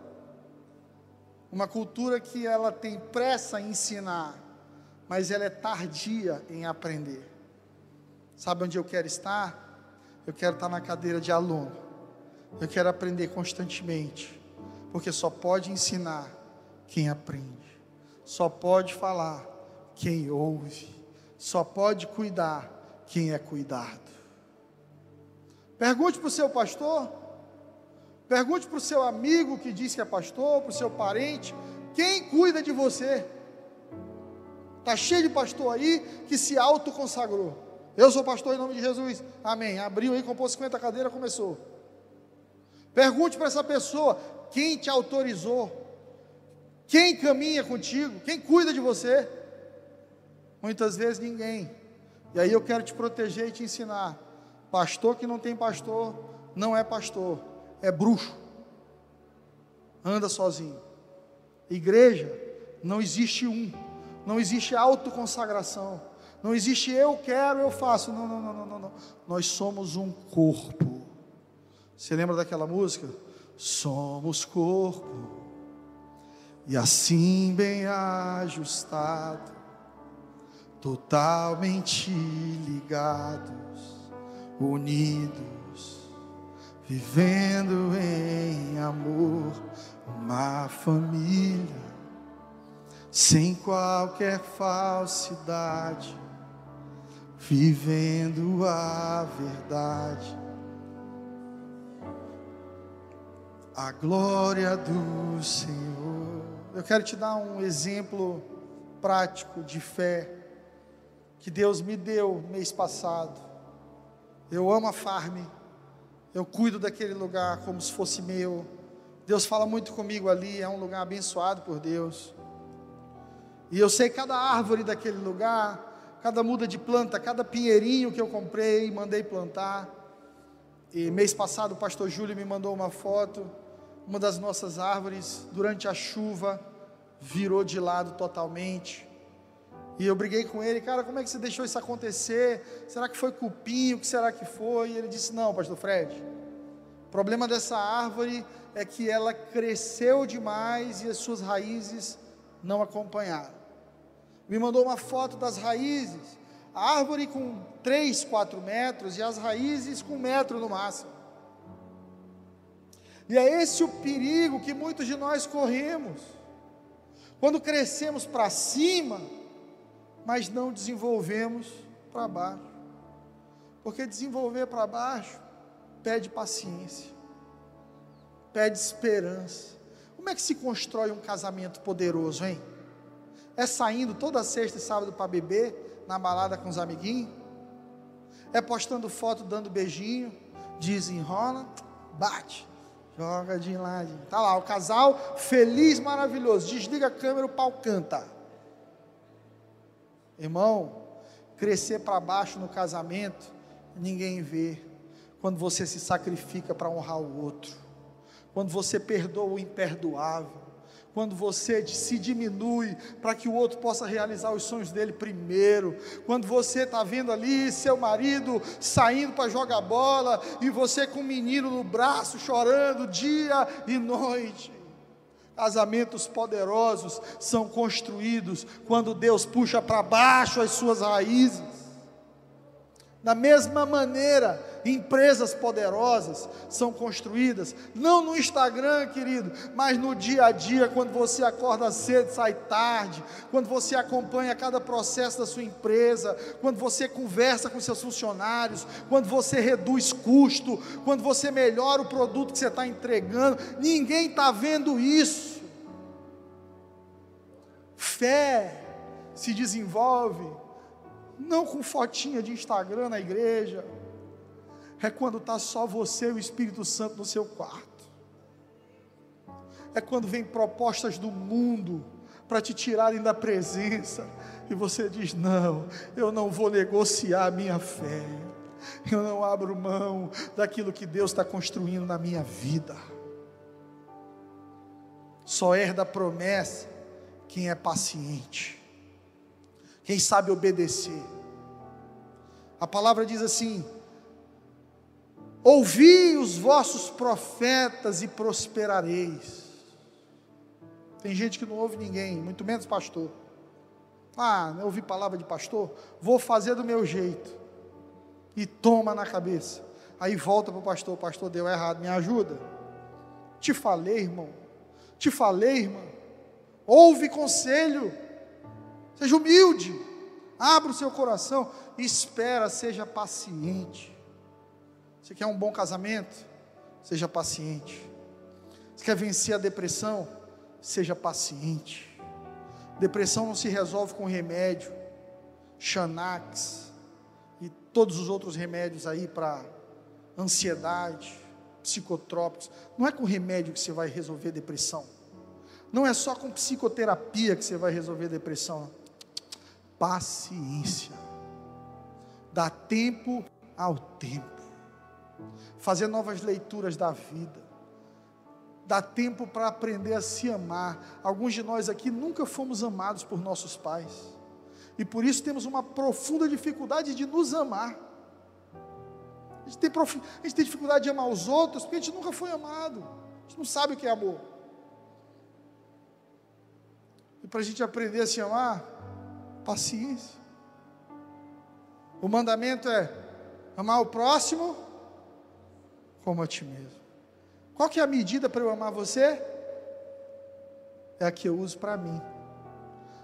Uma 1.50 1.66
cultura 1.66 2.20
que 2.20 2.46
ela 2.46 2.70
tem 2.70 3.00
pressa 3.00 3.60
em 3.60 3.70
ensinar, 3.70 4.38
mas 5.08 5.30
ela 5.30 5.44
é 5.44 5.50
tardia 5.50 6.40
em 6.48 6.66
aprender. 6.66 7.26
Sabe 8.36 8.62
onde 8.62 8.78
eu 8.78 8.84
quero 8.84 9.08
estar? 9.08 9.67
Eu 10.28 10.34
quero 10.34 10.56
estar 10.56 10.68
na 10.68 10.78
cadeira 10.78 11.22
de 11.22 11.32
aluno. 11.32 11.72
Eu 12.60 12.68
quero 12.68 12.86
aprender 12.86 13.28
constantemente. 13.28 14.38
Porque 14.92 15.10
só 15.10 15.30
pode 15.30 15.72
ensinar 15.72 16.28
quem 16.86 17.08
aprende. 17.08 17.80
Só 18.26 18.46
pode 18.46 18.92
falar 18.92 19.42
quem 19.94 20.30
ouve. 20.30 20.94
Só 21.38 21.64
pode 21.64 22.06
cuidar 22.08 22.70
quem 23.06 23.32
é 23.32 23.38
cuidado. 23.38 24.02
Pergunte 25.78 26.18
para 26.18 26.28
o 26.28 26.30
seu 26.30 26.50
pastor. 26.50 27.10
Pergunte 28.28 28.66
para 28.66 28.76
o 28.76 28.80
seu 28.82 29.02
amigo 29.02 29.58
que 29.58 29.72
diz 29.72 29.94
que 29.94 30.02
é 30.02 30.04
pastor, 30.04 30.60
para 30.60 30.68
o 30.68 30.74
seu 30.74 30.90
parente. 30.90 31.54
Quem 31.94 32.28
cuida 32.28 32.62
de 32.62 32.70
você? 32.70 33.24
Está 34.80 34.94
cheio 34.94 35.22
de 35.22 35.30
pastor 35.30 35.72
aí 35.72 36.00
que 36.28 36.36
se 36.36 36.58
autoconsagrou. 36.58 37.67
Eu 37.98 38.12
sou 38.12 38.22
pastor 38.22 38.54
em 38.54 38.58
nome 38.58 38.74
de 38.74 38.80
Jesus. 38.80 39.24
Amém. 39.42 39.80
Abriu 39.80 40.12
aí, 40.12 40.22
comprou 40.22 40.48
50 40.48 40.78
cadeiras, 40.78 41.12
começou. 41.12 41.58
Pergunte 42.94 43.36
para 43.36 43.48
essa 43.48 43.64
pessoa: 43.64 44.16
quem 44.52 44.76
te 44.76 44.88
autorizou? 44.88 45.84
Quem 46.86 47.16
caminha 47.16 47.64
contigo? 47.64 48.20
Quem 48.20 48.40
cuida 48.40 48.72
de 48.72 48.78
você? 48.78 49.28
Muitas 50.62 50.96
vezes 50.96 51.18
ninguém. 51.18 51.68
E 52.32 52.38
aí 52.38 52.52
eu 52.52 52.60
quero 52.60 52.84
te 52.84 52.94
proteger 52.94 53.48
e 53.48 53.50
te 53.50 53.64
ensinar. 53.64 54.16
Pastor 54.70 55.16
que 55.16 55.26
não 55.26 55.40
tem 55.40 55.56
pastor, 55.56 56.14
não 56.54 56.76
é 56.76 56.84
pastor, 56.84 57.40
é 57.82 57.90
bruxo. 57.90 58.32
Anda 60.04 60.28
sozinho. 60.28 60.80
Igreja, 61.68 62.32
não 62.80 63.02
existe 63.02 63.44
um, 63.44 63.72
não 64.24 64.38
existe 64.38 64.76
autoconsagração, 64.76 66.00
não 66.42 66.54
existe 66.54 66.90
eu 66.90 67.16
quero, 67.16 67.60
eu 67.60 67.70
faço. 67.70 68.12
Não, 68.12 68.26
não, 68.28 68.40
não, 68.40 68.66
não, 68.66 68.78
não. 68.78 68.92
Nós 69.26 69.46
somos 69.46 69.96
um 69.96 70.10
corpo. 70.10 71.02
Você 71.96 72.14
lembra 72.14 72.36
daquela 72.36 72.66
música? 72.66 73.08
Somos 73.56 74.44
corpo, 74.44 75.48
e 76.64 76.76
assim 76.76 77.52
bem 77.56 77.86
ajustado, 77.86 79.50
totalmente 80.80 82.08
ligados 82.08 83.96
unidos, 84.60 86.08
vivendo 86.86 87.90
em 87.96 88.78
amor, 88.78 89.52
uma 90.06 90.68
família, 90.68 91.88
sem 93.10 93.56
qualquer 93.56 94.38
falsidade, 94.38 96.16
vivendo 97.38 98.66
a 98.66 99.24
verdade. 99.38 100.38
A 103.74 103.92
glória 103.92 104.76
do 104.76 105.42
Senhor. 105.42 106.42
Eu 106.74 106.82
quero 106.82 107.04
te 107.04 107.14
dar 107.14 107.36
um 107.36 107.60
exemplo 107.60 108.42
prático 109.00 109.62
de 109.62 109.80
fé 109.80 110.34
que 111.38 111.50
Deus 111.50 111.80
me 111.80 111.96
deu 111.96 112.44
mês 112.50 112.72
passado. 112.72 113.40
Eu 114.50 114.70
amo 114.72 114.88
a 114.88 114.92
farm. 114.92 115.38
Eu 116.34 116.44
cuido 116.44 116.78
daquele 116.78 117.14
lugar 117.14 117.58
como 117.58 117.80
se 117.80 117.92
fosse 117.92 118.20
meu. 118.20 118.66
Deus 119.26 119.44
fala 119.44 119.66
muito 119.66 119.92
comigo 119.92 120.28
ali, 120.28 120.60
é 120.60 120.68
um 120.68 120.78
lugar 120.78 121.02
abençoado 121.02 121.62
por 121.62 121.78
Deus. 121.78 122.34
E 123.70 123.78
eu 123.78 123.90
sei 123.90 124.08
cada 124.08 124.34
árvore 124.34 124.82
daquele 124.82 125.18
lugar, 125.18 125.97
cada 126.22 126.42
muda 126.42 126.66
de 126.66 126.78
planta, 126.78 127.18
cada 127.18 127.44
pinheirinho 127.44 128.12
que 128.12 128.20
eu 128.20 128.28
comprei, 128.28 128.90
mandei 128.90 129.22
plantar. 129.22 129.88
E 130.92 131.10
mês 131.10 131.34
passado 131.34 131.72
o 131.72 131.76
pastor 131.76 132.08
Júlio 132.08 132.34
me 132.34 132.44
mandou 132.44 132.74
uma 132.74 132.90
foto, 132.90 133.48
uma 134.06 134.18
das 134.18 134.38
nossas 134.38 134.78
árvores, 134.78 135.46
durante 135.52 135.86
a 135.86 135.94
chuva, 135.94 136.60
virou 137.20 137.62
de 137.62 137.78
lado 137.78 138.12
totalmente. 138.12 139.06
E 139.98 140.06
eu 140.06 140.14
briguei 140.14 140.44
com 140.44 140.62
ele, 140.62 140.80
cara, 140.80 141.02
como 141.02 141.18
é 141.18 141.24
que 141.24 141.30
você 141.30 141.38
deixou 141.38 141.64
isso 141.64 141.78
acontecer? 141.78 142.84
Será 142.88 143.08
que 143.08 143.16
foi 143.16 143.32
cupim? 143.32 143.94
O 143.94 143.98
que 143.98 144.06
será 144.06 144.30
que 144.30 144.44
foi? 144.44 144.90
E 144.90 144.98
ele 144.98 145.08
disse: 145.08 145.32
Não, 145.34 145.52
pastor 145.52 145.76
Fred. 145.76 146.22
O 147.06 147.10
problema 147.10 147.48
dessa 147.48 147.76
árvore 147.76 148.44
é 148.74 148.84
que 148.84 149.10
ela 149.10 149.34
cresceu 149.34 150.24
demais 150.24 151.02
e 151.02 151.08
as 151.08 151.16
suas 151.16 151.40
raízes 151.40 152.16
não 152.62 152.80
acompanharam. 152.80 153.57
Me 154.48 154.58
mandou 154.58 154.84
uma 154.84 154.96
foto 154.96 155.36
das 155.36 155.58
raízes, 155.58 156.38
a 156.74 156.96
árvore 156.96 157.26
com 157.26 157.62
3, 157.82 158.24
4 158.24 158.60
metros 158.62 159.18
e 159.18 159.22
as 159.22 159.36
raízes 159.36 160.00
com 160.00 160.14
um 160.14 160.18
metro 160.18 160.58
no 160.58 160.68
máximo. 160.68 161.10
E 163.28 163.36
é 163.36 163.62
esse 163.62 163.84
o 163.84 163.88
perigo 163.88 164.60
que 164.60 164.72
muitos 164.72 165.06
de 165.06 165.16
nós 165.16 165.46
corremos. 165.46 166.20
Quando 167.38 167.60
crescemos 167.60 168.24
para 168.24 168.48
cima, 168.48 169.20
mas 170.24 170.48
não 170.48 170.72
desenvolvemos 170.72 171.70
para 172.12 172.26
baixo. 172.26 172.68
Porque 173.82 174.06
desenvolver 174.06 174.66
para 174.66 174.86
baixo 174.86 175.38
pede 176.02 176.28
paciência, 176.28 177.10
pede 178.52 178.78
esperança. 178.78 179.76
Como 180.16 180.28
é 180.28 180.34
que 180.34 180.42
se 180.42 180.54
constrói 180.54 181.10
um 181.10 181.20
casamento 181.20 181.80
poderoso, 181.80 182.44
hein? 182.44 182.60
É 183.58 183.66
saindo 183.66 184.14
toda 184.14 184.44
sexta 184.44 184.78
e 184.78 184.80
sábado 184.80 185.12
para 185.12 185.26
beber, 185.26 186.04
na 186.06 186.16
balada 186.16 186.56
com 186.56 186.68
os 186.68 186.78
amiguinhos? 186.78 187.28
É 188.52 188.60
postando 188.60 189.08
foto 189.08 189.42
dando 189.42 189.68
beijinho, 189.68 190.32
desenrola, 190.78 191.66
bate, 192.12 192.64
joga 193.16 193.58
de 193.58 193.76
lado. 193.76 194.16
Tá 194.30 194.40
lá, 194.40 194.56
o 194.56 194.62
casal 194.62 195.18
feliz, 195.36 195.98
maravilhoso. 195.98 196.68
Desliga 196.68 197.08
a 197.08 197.10
câmera, 197.10 197.46
o 197.46 197.48
pau 197.48 197.72
canta. 197.72 198.28
Irmão, 200.38 201.02
crescer 201.56 201.98
para 201.98 202.20
baixo 202.20 202.60
no 202.60 202.68
casamento, 202.68 203.52
ninguém 203.96 204.40
vê. 204.40 204.80
Quando 205.40 205.58
você 205.58 205.84
se 205.84 205.98
sacrifica 205.98 206.72
para 206.76 206.88
honrar 206.88 207.20
o 207.20 207.42
outro, 207.42 207.74
quando 208.54 208.70
você 208.70 209.00
perdoa 209.00 209.52
o 209.52 209.58
imperdoável, 209.58 210.67
quando 211.18 211.34
você 211.34 211.84
se 211.84 212.16
diminui 212.16 212.96
para 213.20 213.34
que 213.34 213.48
o 213.48 213.52
outro 213.52 213.78
possa 213.78 214.06
realizar 214.06 214.52
os 214.52 214.62
sonhos 214.62 214.92
dele 214.92 215.12
primeiro, 215.12 215.96
quando 216.24 216.46
você 216.46 216.84
está 216.84 217.02
vendo 217.02 217.32
ali 217.32 217.72
seu 217.72 217.96
marido 217.96 218.62
saindo 218.78 219.32
para 219.32 219.48
jogar 219.48 219.80
bola 219.80 220.40
e 220.60 220.70
você 220.70 221.08
com 221.08 221.18
o 221.18 221.24
menino 221.24 221.70
no 221.70 221.82
braço 221.82 222.38
chorando 222.38 223.08
dia 223.08 223.66
e 223.88 223.98
noite, 223.98 224.72
Casamentos 225.56 226.28
poderosos 226.28 227.20
são 227.40 227.68
construídos 227.68 228.64
quando 228.86 229.12
Deus 229.12 229.44
puxa 229.44 229.82
para 229.82 230.04
baixo 230.04 230.60
as 230.60 230.70
suas 230.70 231.00
raízes. 231.00 231.87
Da 233.22 233.34
mesma 233.34 233.84
maneira, 233.84 234.64
empresas 234.84 235.52
poderosas 235.52 236.48
são 236.70 236.92
construídas, 236.92 237.74
não 237.92 238.24
no 238.24 238.36
Instagram, 238.36 239.08
querido, 239.08 239.50
mas 239.74 239.98
no 239.98 240.14
dia 240.14 240.46
a 240.46 240.52
dia, 240.52 240.88
quando 240.88 241.12
você 241.12 241.42
acorda 241.44 241.90
cedo, 241.90 242.32
sai 242.32 242.54
tarde, 242.54 243.22
quando 243.50 243.68
você 243.68 243.96
acompanha 243.96 244.54
cada 244.54 244.80
processo 244.80 245.38
da 245.38 245.46
sua 245.46 245.64
empresa, 245.64 246.36
quando 246.60 246.78
você 246.78 247.08
conversa 247.08 247.68
com 247.68 247.80
seus 247.80 248.00
funcionários, 248.00 248.86
quando 249.08 249.26
você 249.26 249.58
reduz 249.58 250.12
custo, 250.12 250.80
quando 251.04 251.22
você 251.22 251.50
melhora 251.50 252.02
o 252.02 252.08
produto 252.08 252.52
que 252.52 252.58
você 252.58 252.68
está 252.68 252.86
entregando, 252.86 253.58
ninguém 253.80 254.26
está 254.26 254.52
vendo 254.52 254.98
isso. 254.98 255.60
Fé 257.96 258.80
se 259.34 259.52
desenvolve 259.52 260.67
não 261.38 261.64
com 261.64 261.82
fotinha 261.82 262.42
de 262.42 262.52
Instagram 262.52 263.08
na 263.08 263.20
igreja, 263.20 263.84
é 265.00 265.10
quando 265.10 265.38
está 265.38 265.58
só 265.58 265.86
você 265.86 266.28
e 266.28 266.32
o 266.32 266.38
Espírito 266.38 266.84
Santo 266.84 267.16
no 267.16 267.24
seu 267.24 267.44
quarto. 267.44 267.86
É 269.94 270.00
quando 270.00 270.26
vem 270.26 270.44
propostas 270.44 271.18
do 271.18 271.30
mundo 271.30 272.04
para 272.48 272.60
te 272.60 272.74
tirarem 272.74 273.22
da 273.22 273.34
presença 273.34 274.26
e 274.70 274.74
você 274.74 275.08
diz: 275.08 275.34
Não, 275.34 275.86
eu 276.16 276.32
não 276.32 276.50
vou 276.50 276.70
negociar 276.70 277.46
a 277.46 277.50
minha 277.50 277.78
fé, 277.78 278.24
eu 279.10 279.22
não 279.22 279.44
abro 279.44 279.74
mão 279.76 280.30
daquilo 280.56 280.92
que 280.92 281.06
Deus 281.06 281.30
está 281.30 281.44
construindo 281.44 282.06
na 282.06 282.18
minha 282.18 282.42
vida. 282.42 282.96
Só 285.44 285.74
herda 285.74 286.02
a 286.02 286.06
promessa 286.06 286.86
quem 287.48 287.70
é 287.70 287.74
paciente, 287.74 288.77
quem 290.08 290.18
sabe 290.18 290.50
obedecer. 290.50 291.22
A 292.80 292.86
palavra 292.86 293.26
diz 293.26 293.42
assim: 293.42 293.84
Ouvi 295.62 296.34
os 296.38 296.56
vossos 296.56 297.10
profetas 297.10 298.22
e 298.22 298.28
prosperareis. 298.28 299.64
Tem 301.22 301.34
gente 301.34 301.58
que 301.58 301.66
não 301.66 301.76
ouve 301.76 301.98
ninguém, 301.98 302.38
muito 302.38 302.64
menos 302.64 302.86
pastor. 302.86 303.30
Ah, 304.34 304.72
não 304.74 304.86
ouvi 304.86 305.02
palavra 305.02 305.36
de 305.36 305.44
pastor? 305.44 305.90
Vou 306.22 306.38
fazer 306.38 306.74
do 306.74 306.82
meu 306.82 307.04
jeito. 307.04 307.54
E 308.56 308.64
toma 308.64 309.14
na 309.14 309.26
cabeça. 309.26 309.84
Aí 310.18 310.36
volta 310.36 310.72
para 310.72 310.80
o 310.80 310.82
pastor, 310.82 311.18
pastor 311.18 311.50
deu 311.50 311.68
errado, 311.68 312.00
me 312.00 312.08
ajuda. 312.08 312.58
Te 313.60 313.74
falei, 313.74 314.20
irmão. 314.20 314.48
Te 315.18 315.30
falei, 315.30 315.80
irmão. 315.80 316.08
Ouve 316.86 317.28
conselho. 317.28 318.10
Seja 319.18 319.36
humilde. 319.36 319.98
Abra 320.58 320.90
o 320.90 320.94
seu 320.94 321.10
coração. 321.10 321.70
Espera, 321.96 322.68
seja 322.68 323.04
paciente. 323.04 324.16
Você 325.22 325.34
quer 325.34 325.46
um 325.46 325.58
bom 325.58 325.72
casamento? 325.72 326.46
Seja 327.02 327.28
paciente. 327.28 328.08
Você 328.96 329.04
quer 329.04 329.16
vencer 329.16 329.54
a 329.54 329.58
depressão? 329.58 330.28
Seja 330.80 331.14
paciente. 331.14 332.08
Depressão 332.98 333.46
não 333.46 333.54
se 333.54 333.68
resolve 333.68 334.14
com 334.14 334.24
remédio, 334.24 334.92
Xanax 335.78 336.90
e 337.60 337.68
todos 337.68 338.18
os 338.18 338.28
outros 338.28 338.56
remédios 338.56 339.06
aí 339.06 339.28
para 339.28 339.64
ansiedade, 340.36 341.38
psicotrópicos. 341.82 342.70
Não 342.96 343.06
é 343.06 343.12
com 343.12 343.24
remédio 343.24 343.72
que 343.72 343.80
você 343.80 343.92
vai 343.92 344.08
resolver 344.08 344.50
depressão. 344.50 345.04
Não 345.92 346.06
é 346.06 346.12
só 346.12 346.34
com 346.34 346.50
psicoterapia 346.50 347.56
que 347.56 347.64
você 347.64 347.76
vai 347.76 347.92
resolver 347.92 348.28
depressão. 348.28 348.90
Paciência. 349.98 351.16
Dá 352.52 352.70
tempo 352.70 353.44
ao 353.76 353.96
tempo. 353.96 354.62
Fazer 355.78 356.06
novas 356.06 356.42
leituras 356.42 356.96
da 356.96 357.12
vida 357.12 357.68
dá 358.88 359.02
tempo 359.02 359.46
para 359.46 359.68
aprender 359.68 360.14
a 360.14 360.22
se 360.22 360.50
amar. 360.50 361.20
Alguns 361.22 361.52
de 361.52 361.62
nós 361.62 361.90
aqui 361.90 362.10
nunca 362.10 362.46
fomos 362.46 362.82
amados 362.82 363.22
por 363.22 363.38
nossos 363.38 363.76
pais, 363.76 364.34
e 364.98 365.04
por 365.04 365.24
isso 365.24 365.42
temos 365.42 365.66
uma 365.66 365.82
profunda 365.82 366.48
dificuldade 366.48 367.14
de 367.14 367.26
nos 367.26 367.52
amar. 367.52 367.96
A 369.64 369.68
gente, 369.68 369.78
tem 369.78 369.90
prof... 369.90 370.18
a 370.18 370.46
gente 370.46 370.56
tem 370.56 370.64
dificuldade 370.64 371.04
de 371.04 371.10
amar 371.10 371.28
os 371.28 371.46
outros 371.46 371.84
porque 371.84 371.96
a 371.96 372.00
gente 372.00 372.14
nunca 372.14 372.32
foi 372.32 372.50
amado, 372.50 373.00
a 373.00 373.48
gente 373.48 373.58
não 373.58 373.64
sabe 373.66 373.92
o 373.92 373.96
que 373.96 374.06
é 374.06 374.10
amor. 374.10 374.40
E 377.44 377.46
para 377.46 377.60
a 377.60 377.62
gente 377.62 377.82
aprender 377.82 378.22
a 378.22 378.26
se 378.26 378.40
amar, 378.40 378.82
paciência. 379.64 380.38
O 382.20 382.28
mandamento 382.28 382.88
é 382.88 383.12
amar 383.76 384.00
o 384.00 384.06
próximo 384.06 384.76
como 386.24 386.42
a 386.42 386.46
ti 386.46 386.64
mesmo. 386.64 386.98
Qual 387.74 387.88
que 387.88 388.00
é 388.00 388.02
a 388.02 388.06
medida 388.06 388.48
para 388.48 388.60
eu 388.60 388.70
amar 388.70 388.90
você? 388.90 389.40
É 391.20 391.24
a 391.24 391.30
que 391.30 391.48
eu 391.48 391.58
uso 391.58 391.78
para 391.78 391.96
mim. 391.96 392.20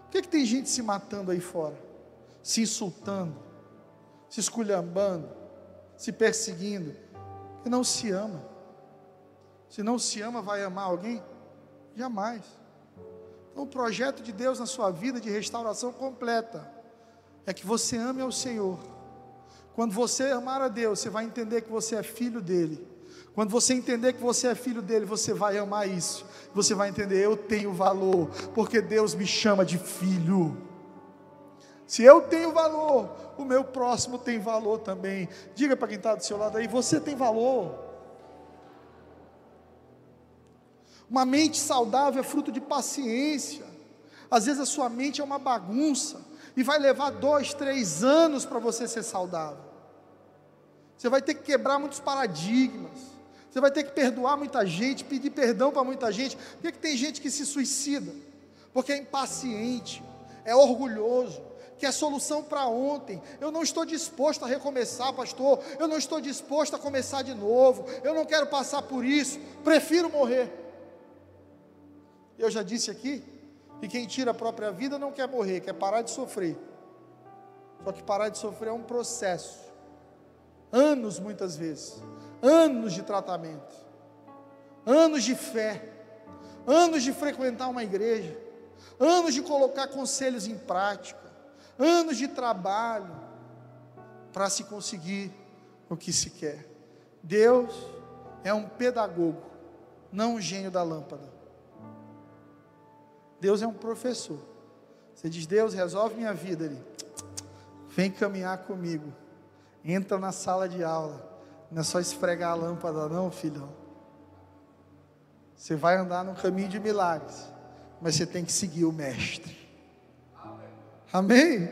Por 0.05 0.11
que, 0.11 0.23
que 0.23 0.29
tem 0.29 0.47
gente 0.47 0.69
se 0.69 0.83
matando 0.83 1.33
aí 1.33 1.41
fora? 1.41 1.77
Se 2.43 2.63
insultando, 2.63 3.35
se 4.29 4.39
esculhambando, 4.39 5.29
se 5.97 6.13
perseguindo, 6.13 6.95
que 7.63 7.69
não 7.69 7.83
se 7.83 8.11
ama. 8.11 8.43
Se 9.69 9.83
não 9.83 9.99
se 9.99 10.21
ama, 10.21 10.41
vai 10.41 10.63
amar 10.63 10.85
alguém? 10.85 11.21
Jamais. 11.97 12.45
O 13.55 13.67
projeto 13.67 14.23
de 14.23 14.33
Deus 14.33 14.59
na 14.59 14.67
sua 14.67 14.91
vida 14.91 15.21
de 15.21 15.31
restauração 15.31 15.93
completa 15.93 16.69
é 17.47 17.53
que 17.53 17.67
você 17.67 17.97
ame 17.97 18.21
ao 18.21 18.33
Senhor. 18.33 18.79
Quando 19.75 19.93
você 19.93 20.25
amar 20.25 20.61
a 20.61 20.69
Deus, 20.69 21.01
você 21.01 21.11
vai 21.11 21.25
entender 21.25 21.63
que 21.63 21.71
você 21.71 21.97
é 21.97 22.03
filho 22.03 22.41
dele. 22.41 22.87
Quando 23.35 23.51
você 23.51 23.75
entender 23.75 24.13
que 24.13 24.23
você 24.23 24.49
é 24.49 24.55
filho 24.55 24.81
dele, 24.81 25.05
você 25.05 25.35
vai 25.35 25.59
amar 25.59 25.89
isso. 25.89 26.25
Você 26.55 26.75
vai 26.75 26.89
entender, 26.89 27.25
eu 27.25 27.37
tenho 27.37 27.73
valor, 27.73 28.29
porque 28.55 28.81
Deus 28.81 29.15
me 29.15 29.27
chama 29.27 29.65
de 29.65 29.77
filho. 29.77 30.57
Se 31.87 32.03
eu 32.03 32.23
tenho 32.23 32.53
valor, 32.53 33.11
o 33.37 33.45
meu 33.45 33.65
próximo 33.65 34.19
tem 34.19 34.39
valor 34.39 34.79
também. 34.79 35.29
Diga 35.55 35.77
para 35.77 35.89
quem 35.89 35.97
está 35.97 36.15
do 36.15 36.25
seu 36.25 36.37
lado 36.37 36.59
aí, 36.59 36.69
você 36.69 37.01
tem 37.01 37.17
valor. 37.17 37.84
Uma 41.11 41.25
mente 41.25 41.59
saudável 41.59 42.21
é 42.21 42.25
fruto 42.25 42.51
de 42.51 42.61
paciência. 42.61 43.65
Às 44.31 44.47
vezes 44.47 44.61
a 44.61 44.67
sua 44.67 44.89
mente 44.89 45.21
é 45.21 45.25
uma 45.25 45.39
bagunça 45.39 46.21
e 46.57 46.63
vai 46.63 46.79
levar 46.79 47.11
dois, 47.11 47.53
três 47.55 48.03
anos 48.03 48.45
para 48.45 48.59
você 48.59 48.89
ser 48.89 49.03
saudável. 49.03 49.65
Você 50.97 51.09
vai 51.09 51.21
ter 51.21 51.35
que 51.35 51.43
quebrar 51.43 51.79
muitos 51.79 52.01
paradigmas. 52.01 53.15
Você 53.51 53.61
vai 53.61 53.71
ter 53.71 53.85
que 53.85 53.93
perdoar 53.93 54.37
muita 54.37 54.67
gente, 54.67 55.05
pedir 55.05 55.31
perdão 55.31 55.71
para 55.71 55.85
muita 55.85 56.11
gente. 56.11 56.37
Por 56.37 56.63
que, 56.63 56.73
que 56.73 56.79
tem 56.79 56.97
gente 56.97 57.21
que 57.21 57.31
se 57.31 57.47
suicida? 57.47 58.13
Porque 58.73 58.93
é 58.93 58.97
impaciente, 58.97 60.03
é 60.45 60.57
orgulhoso, 60.57 61.41
quer 61.79 61.93
solução 61.93 62.43
para 62.43 62.67
ontem. 62.67 63.23
Eu 63.41 63.53
não 63.53 63.63
estou 63.63 63.85
disposto 63.85 64.45
a 64.45 64.49
recomeçar, 64.49 65.13
pastor. 65.13 65.61
Eu 65.79 65.87
não 65.87 65.99
estou 65.99 66.21
disposto 66.21 66.75
a 66.75 66.79
começar 66.79 67.23
de 67.23 67.35
novo. 67.35 67.85
Eu 68.03 68.15
não 68.15 68.25
quero 68.25 68.47
passar 68.49 68.83
por 68.83 69.05
isso. 69.05 69.39
Prefiro 69.63 70.11
morrer. 70.11 70.64
Eu 72.39 72.51
já 72.51 72.63
disse 72.63 72.91
aqui 72.91 73.25
que 73.81 73.89
quem 73.89 74.07
tira 74.07 74.31
a 74.31 74.35
própria 74.35 74.71
vida 74.71 74.99
não 74.99 75.13
quer 75.13 75.29
morrer, 75.29 75.61
quer 75.61 75.75
parar 75.75 76.03
de 76.03 76.11
sofrer. 76.11 76.57
Só 77.85 77.93
que 77.93 78.03
parar 78.03 78.29
de 78.29 78.39
sofrer 78.39 78.71
é 78.71 78.73
um 78.73 78.83
processo. 78.83 79.65
Anos 80.73 81.21
muitas 81.21 81.57
vezes 81.57 82.03
anos 82.45 82.93
de 82.93 83.03
tratamento, 83.03 83.75
anos 84.85 85.25
de 85.25 85.35
fé, 85.35 85.83
anos 86.67 87.03
de 87.03 87.11
frequentar 87.11 87.69
uma 87.69 87.83
igreja, 87.83 88.39
anos 89.01 89.33
de 89.33 89.41
colocar 89.41 89.89
conselhos 89.89 90.47
em 90.47 90.59
prática, 90.59 91.33
anos 91.79 92.19
de 92.19 92.29
trabalho 92.29 93.17
para 94.31 94.51
se 94.51 94.65
conseguir 94.65 95.33
o 95.89 95.97
que 95.97 96.13
se 96.13 96.29
quer. 96.31 96.69
Deus 97.23 97.75
é 98.43 98.53
um 98.53 98.69
pedagogo, 98.69 99.43
não 100.13 100.35
um 100.35 100.41
gênio 100.41 100.71
da 100.71 100.83
lâmpada. 100.83 101.34
Deus 103.45 103.61
é 103.61 103.67
um 103.67 103.75
professor. 103.75 104.39
Você 105.15 105.29
diz, 105.29 105.45
Deus, 105.45 105.75
resolve 105.75 106.15
minha 106.15 106.33
vida 106.33 106.65
ali. 106.65 106.83
Vem 107.91 108.11
caminhar 108.11 108.57
comigo. 108.65 109.13
Entra 109.85 110.17
na 110.19 110.33
sala 110.33 110.67
de 110.67 110.83
aula 110.83 111.31
não 111.71 111.83
é 111.83 111.85
só 111.85 112.01
esfregar 112.01 112.53
a 112.53 112.55
lâmpada, 112.55 113.07
não, 113.07 113.31
filhão. 113.31 113.69
Você 115.55 115.77
vai 115.77 115.97
andar 115.99 116.25
no 116.25 116.35
caminho 116.35 116.71
de 116.71 116.81
milagres, 116.81 117.53
mas 118.01 118.15
você 118.15 118.25
tem 118.25 118.47
que 118.47 118.53
seguir 118.53 118.87
o 118.87 118.93
Mestre. 118.93 119.55
Amém? 121.13 121.71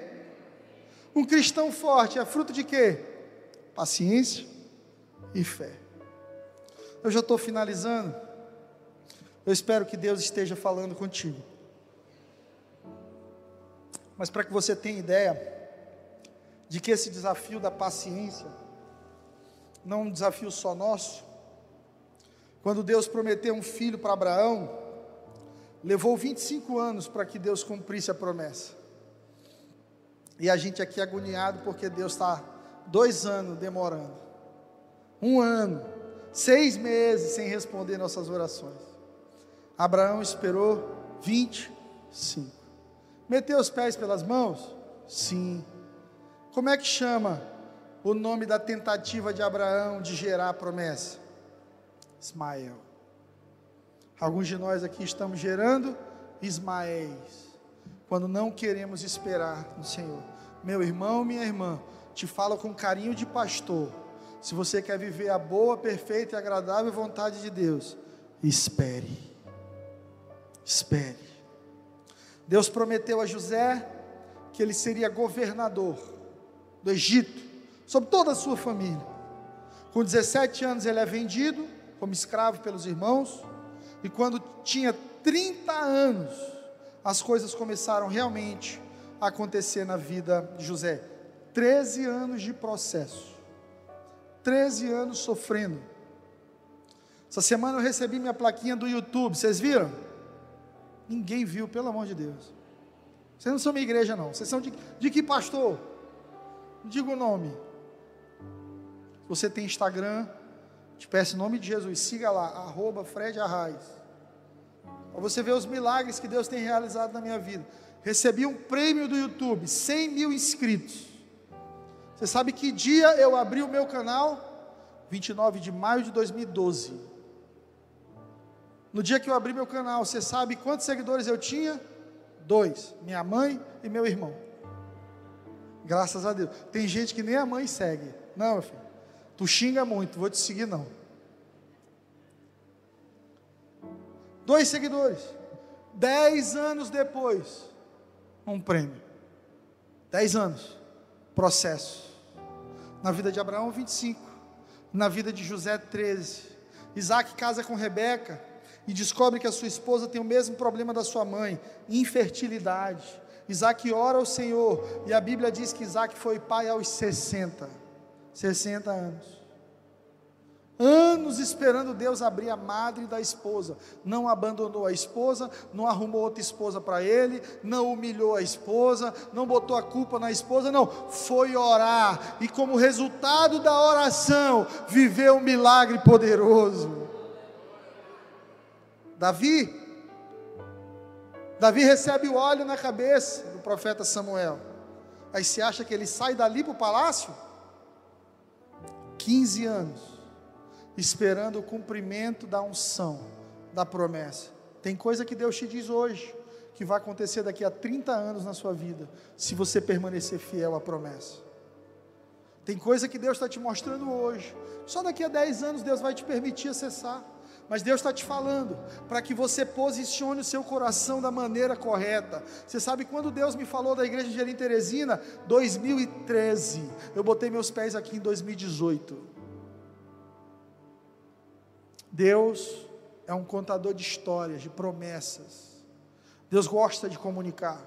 Um 1.15 1.25
cristão 1.25 1.73
forte 1.73 2.19
é 2.19 2.25
fruto 2.27 2.53
de 2.53 2.65
quê? 2.65 3.03
Paciência 3.75 4.47
e 5.35 5.43
fé. 5.43 5.73
Eu 7.03 7.11
já 7.11 7.21
estou 7.21 7.39
finalizando. 7.39 8.15
Eu 9.47 9.55
espero 9.55 9.87
que 9.87 9.97
Deus 9.97 10.21
esteja 10.21 10.55
falando 10.55 10.95
contigo. 10.95 11.52
Mas 14.23 14.31
para 14.31 14.45
que 14.45 14.53
você 14.53 14.77
tenha 14.77 15.01
ideia 15.01 15.37
de 16.69 16.79
que 16.81 16.93
esse 16.93 17.11
desafio 17.11 17.59
da 17.59 17.73
paciência 17.73 18.47
não 19.85 19.99
é 19.99 20.03
um 20.03 20.13
desafio 20.13 20.49
só 20.49 20.77
nosso. 20.77 21.25
Quando 22.63 22.85
Deus 22.85 23.09
prometeu 23.09 23.53
um 23.53 23.65
filho 23.65 23.99
para 23.99 24.13
Abraão, 24.13 24.79
levou 25.83 26.17
25 26.17 26.79
anos 26.79 27.09
para 27.09 27.27
que 27.27 27.37
Deus 27.37 27.65
cumprisse 27.65 28.13
a 28.13 28.15
promessa. 28.15 28.75
E 30.39 30.49
a 30.49 30.57
gente 30.57 30.81
aqui 30.81 31.01
agoniado 31.01 31.59
porque 31.65 31.89
Deus 31.89 32.13
está 32.13 32.45
dois 32.87 33.27
anos 33.27 33.59
demorando, 33.59 34.17
um 35.21 35.41
ano, 35.41 35.85
seis 36.33 36.77
meses 36.77 37.33
sem 37.33 37.49
responder 37.49 37.99
nossas 37.99 38.29
orações. 38.29 38.83
Abraão 39.77 40.23
esperou 40.23 41.19
25. 41.23 42.62
Meteu 43.29 43.59
os 43.59 43.71
pés 43.71 43.97
pelas 43.97 44.23
mãos? 44.23 44.75
Sim. 45.09 45.65
Como 46.53 46.69
é 46.69 46.77
que 46.77 46.87
chama 46.87 47.43
o 48.05 48.15
nome 48.15 48.47
da 48.47 48.59
tentativa 48.59 49.33
de 49.33 49.43
Abraão 49.43 50.03
de 50.03 50.15
gerar 50.15 50.51
a 50.51 50.55
promessa? 50.55 51.19
Ismael. 52.21 52.77
Alguns 54.21 54.47
de 54.47 54.57
nós 54.57 54.85
aqui 54.85 55.03
estamos 55.03 55.41
gerando 55.41 55.97
Ismaéis, 56.41 57.57
quando 58.09 58.27
não 58.27 58.51
queremos 58.51 59.03
esperar 59.03 59.67
no 59.79 59.85
Senhor. 59.85 60.23
Meu 60.63 60.83
irmão, 60.83 61.25
minha 61.25 61.43
irmã, 61.43 61.81
te 62.15 62.27
falo 62.27 62.57
com 62.57 62.75
carinho 62.75 63.15
de 63.15 63.25
pastor. 63.25 63.91
Se 64.41 64.55
você 64.55 64.83
quer 64.83 64.99
viver 64.99 65.31
a 65.31 65.39
boa, 65.39 65.77
perfeita 65.77 66.35
e 66.35 66.39
agradável 66.39 66.93
vontade 66.93 67.41
de 67.41 67.49
Deus, 67.51 67.97
espere. 68.43 69.33
Espere. 70.65 71.32
Deus 72.53 72.69
prometeu 72.69 73.19
a 73.19 73.25
José 73.25 73.83
que 74.53 74.63
ele 74.63 74.75
seria 74.75 75.09
governador 75.09 75.97
do 76.83 76.91
Egito 76.91 77.43
sobre 77.87 78.11
toda 78.11 78.33
a 78.33 78.35
sua 78.35 78.59
família. 78.59 79.01
Com 79.91 80.05
17 80.05 80.63
anos 80.63 80.85
ele 80.85 80.99
é 80.99 81.07
vendido 81.07 81.67
como 81.99 82.13
escravo 82.13 82.61
pelos 82.61 82.85
irmãos, 82.85 83.43
e 84.05 84.09
quando 84.11 84.39
tinha 84.63 84.93
30 85.23 85.73
anos, 85.73 86.35
as 87.03 87.23
coisas 87.23 87.55
começaram 87.55 88.07
realmente 88.07 88.79
a 89.19 89.29
acontecer 89.29 89.87
na 89.87 89.97
vida 89.97 90.47
de 90.59 90.67
José. 90.67 91.03
13 91.55 92.05
anos 92.05 92.43
de 92.43 92.53
processo. 92.53 93.35
13 94.43 94.93
anos 94.93 95.21
sofrendo. 95.21 95.81
Essa 97.31 97.41
semana 97.41 97.79
eu 97.79 97.83
recebi 97.83 98.19
minha 98.19 98.35
plaquinha 98.35 98.77
do 98.77 98.87
YouTube, 98.87 99.39
vocês 99.39 99.59
viram? 99.59 100.12
Ninguém 101.13 101.45
viu, 101.45 101.69
pelo 101.69 101.89
amor 101.89 102.07
de 102.07 102.15
Deus. 102.15 102.55
Vocês 103.39 103.53
não 103.53 103.59
são 103.59 103.73
minha 103.73 103.83
igreja, 103.83 104.17
não. 104.17 104.33
Vocês 104.33 104.49
são 104.49 104.61
de, 104.61 104.73
de 104.99 105.11
que 105.11 105.23
pastor? 105.23 105.79
Diga 106.85 107.11
o 107.11 107.17
nome. 107.17 107.55
Você 109.29 109.51
tem 109.51 109.65
Instagram, 109.65 110.27
te 110.99 111.07
peço 111.07 111.35
em 111.35 111.39
nome 111.39 111.59
de 111.59 111.67
Jesus, 111.67 111.99
siga 111.99 112.31
lá, 112.31 112.47
arroba 112.49 113.05
Fred 113.05 113.39
Arraes. 113.39 113.85
Para 115.13 115.21
você 115.21 115.43
ver 115.43 115.53
os 115.53 115.67
milagres 115.67 116.19
que 116.19 116.27
Deus 116.27 116.49
tem 116.49 116.61
realizado 116.61 117.13
na 117.13 117.21
minha 117.21 117.39
vida. 117.39 117.67
Recebi 118.03 118.47
um 118.47 118.55
prêmio 118.55 119.07
do 119.07 119.17
YouTube, 119.17 119.69
100 119.69 120.09
mil 120.09 120.33
inscritos. 120.33 121.07
Você 122.17 122.27
sabe 122.27 122.53
que 122.53 122.73
dia 122.73 123.17
eu 123.17 123.37
abri 123.37 123.63
o 123.63 123.69
meu 123.69 123.87
canal? 123.87 124.49
29 125.11 125.61
de 125.61 125.71
maio 125.71 126.03
de 126.03 126.11
2012. 126.11 127.12
No 128.93 129.03
dia 129.03 129.19
que 129.19 129.31
eu 129.31 129.35
abri 129.35 129.53
meu 129.53 129.67
canal, 129.67 130.05
você 130.05 130.21
sabe 130.21 130.55
quantos 130.55 130.85
seguidores 130.85 131.27
eu 131.27 131.39
tinha? 131.39 131.81
Dois: 132.47 132.95
minha 133.03 133.25
mãe 133.25 133.61
e 133.83 133.89
meu 133.89 134.07
irmão. 134.07 134.35
Graças 135.85 136.27
a 136.27 136.33
Deus. 136.33 136.51
Tem 136.71 136.87
gente 136.87 137.15
que 137.15 137.23
nem 137.23 137.37
a 137.37 137.47
mãe 137.47 137.67
segue. 137.67 138.15
Não, 138.37 138.55
meu 138.55 138.63
filho. 138.63 138.83
Tu 139.37 139.47
xinga 139.47 139.85
muito, 139.85 140.19
vou 140.19 140.29
te 140.29 140.37
seguir 140.37 140.67
não. 140.67 140.87
Dois 144.45 144.69
seguidores. 144.69 145.21
Dez 145.95 146.57
anos 146.57 146.91
depois, 146.91 147.69
um 148.47 148.61
prêmio. 148.61 149.01
Dez 150.11 150.37
anos. 150.37 150.79
Processo. 151.35 152.13
Na 153.03 153.11
vida 153.11 153.33
de 153.33 153.41
Abraão, 153.41 153.71
25. 153.71 154.21
Na 154.93 155.09
vida 155.09 155.33
de 155.33 155.43
José, 155.43 155.79
13. 155.79 156.53
Isaac 156.95 157.35
casa 157.35 157.65
com 157.65 157.75
Rebeca 157.75 158.52
e 158.87 158.93
descobre 158.93 159.39
que 159.39 159.47
a 159.47 159.53
sua 159.53 159.69
esposa 159.69 160.09
tem 160.09 160.21
o 160.21 160.25
mesmo 160.25 160.57
problema 160.57 160.93
da 160.93 161.05
sua 161.05 161.25
mãe, 161.25 161.61
infertilidade. 161.89 163.21
Isaac 163.49 163.93
ora 163.93 164.19
ao 164.19 164.27
Senhor, 164.27 165.03
e 165.07 165.13
a 165.13 165.21
Bíblia 165.21 165.51
diz 165.51 165.73
que 165.73 165.85
Isaac 165.85 166.17
foi 166.19 166.39
pai 166.39 166.69
aos 166.69 166.89
60, 166.89 167.69
60 168.33 168.91
anos. 168.91 169.43
Anos 170.79 171.39
esperando 171.39 171.95
Deus 171.95 172.23
abrir 172.23 172.51
a 172.51 172.57
madre 172.57 173.07
da 173.07 173.21
esposa, 173.21 173.77
não 174.05 174.27
abandonou 174.27 174.87
a 174.87 174.93
esposa, 174.93 175.49
não 175.73 175.87
arrumou 175.87 176.23
outra 176.23 176.41
esposa 176.41 176.81
para 176.81 177.03
ele, 177.03 177.41
não 177.63 177.93
humilhou 177.93 178.35
a 178.35 178.43
esposa, 178.43 179.15
não 179.33 179.47
botou 179.47 179.77
a 179.77 179.83
culpa 179.83 180.19
na 180.19 180.31
esposa, 180.31 180.73
não, 180.73 180.87
foi 180.87 181.55
orar, 181.55 182.37
e 182.41 182.49
como 182.49 182.77
resultado 182.77 183.61
da 183.61 183.81
oração, 183.81 184.67
viveu 184.89 185.37
um 185.37 185.41
milagre 185.41 185.99
poderoso. 185.99 187.02
Davi, 189.23 189.73
Davi 191.61 191.85
recebe 191.85 192.27
o 192.27 192.35
óleo 192.35 192.65
na 192.65 192.77
cabeça 192.77 193.45
do 193.51 193.61
profeta 193.61 194.03
Samuel. 194.03 194.59
Aí 195.33 195.45
se 195.45 195.63
acha 195.63 195.85
que 195.85 195.95
ele 195.95 196.09
sai 196.09 196.35
dali 196.35 196.65
para 196.65 196.73
o 196.73 196.75
palácio? 196.75 197.33
15 199.19 199.65
anos, 199.65 200.01
esperando 200.97 201.61
o 201.61 201.63
cumprimento 201.63 202.49
da 202.49 202.61
unção, 202.61 203.25
da 203.73 203.87
promessa. 203.87 204.51
Tem 204.83 204.97
coisa 204.97 205.25
que 205.25 205.37
Deus 205.37 205.57
te 205.57 205.69
diz 205.69 205.89
hoje, 205.89 206.35
que 206.75 206.85
vai 206.85 206.97
acontecer 206.97 207.45
daqui 207.45 207.65
a 207.65 207.71
30 207.71 208.11
anos 208.11 208.45
na 208.45 208.55
sua 208.55 208.75
vida, 208.75 209.09
se 209.37 209.55
você 209.55 209.81
permanecer 209.81 210.41
fiel 210.41 210.75
à 210.75 210.81
promessa. 210.81 211.39
Tem 212.65 212.77
coisa 212.77 213.07
que 213.07 213.21
Deus 213.21 213.37
está 213.37 213.49
te 213.49 213.61
mostrando 213.61 214.11
hoje, 214.11 214.53
só 214.85 215.01
daqui 215.01 215.23
a 215.23 215.29
10 215.29 215.63
anos 215.63 215.83
Deus 215.85 216.01
vai 216.01 216.13
te 216.13 216.25
permitir 216.25 216.71
acessar. 216.71 217.25
Mas 217.69 217.83
Deus 217.83 218.01
está 218.01 218.13
te 218.13 218.25
falando 218.25 218.77
para 219.09 219.23
que 219.23 219.33
você 219.33 219.65
posicione 219.65 220.41
o 220.41 220.45
seu 220.45 220.63
coração 220.63 221.21
da 221.21 221.31
maneira 221.31 221.77
correta. 221.77 222.43
Você 222.67 222.79
sabe 222.79 223.05
quando 223.05 223.31
Deus 223.31 223.55
me 223.55 223.65
falou 223.65 223.95
da 223.95 224.05
igreja 224.05 224.29
de 224.29 224.39
Elim 224.39 224.55
Teresina? 224.55 225.21
2013. 225.47 226.83
Eu 227.15 227.25
botei 227.25 227.51
meus 227.51 227.71
pés 227.71 227.95
aqui 227.95 228.17
em 228.17 228.21
2018. 228.21 229.19
Deus 232.11 232.87
é 233.27 233.33
um 233.33 233.45
contador 233.45 233.95
de 233.95 234.03
histórias, 234.03 234.61
de 234.61 234.69
promessas. 234.69 235.83
Deus 236.51 236.67
gosta 236.67 237.09
de 237.09 237.19
comunicar. 237.19 237.81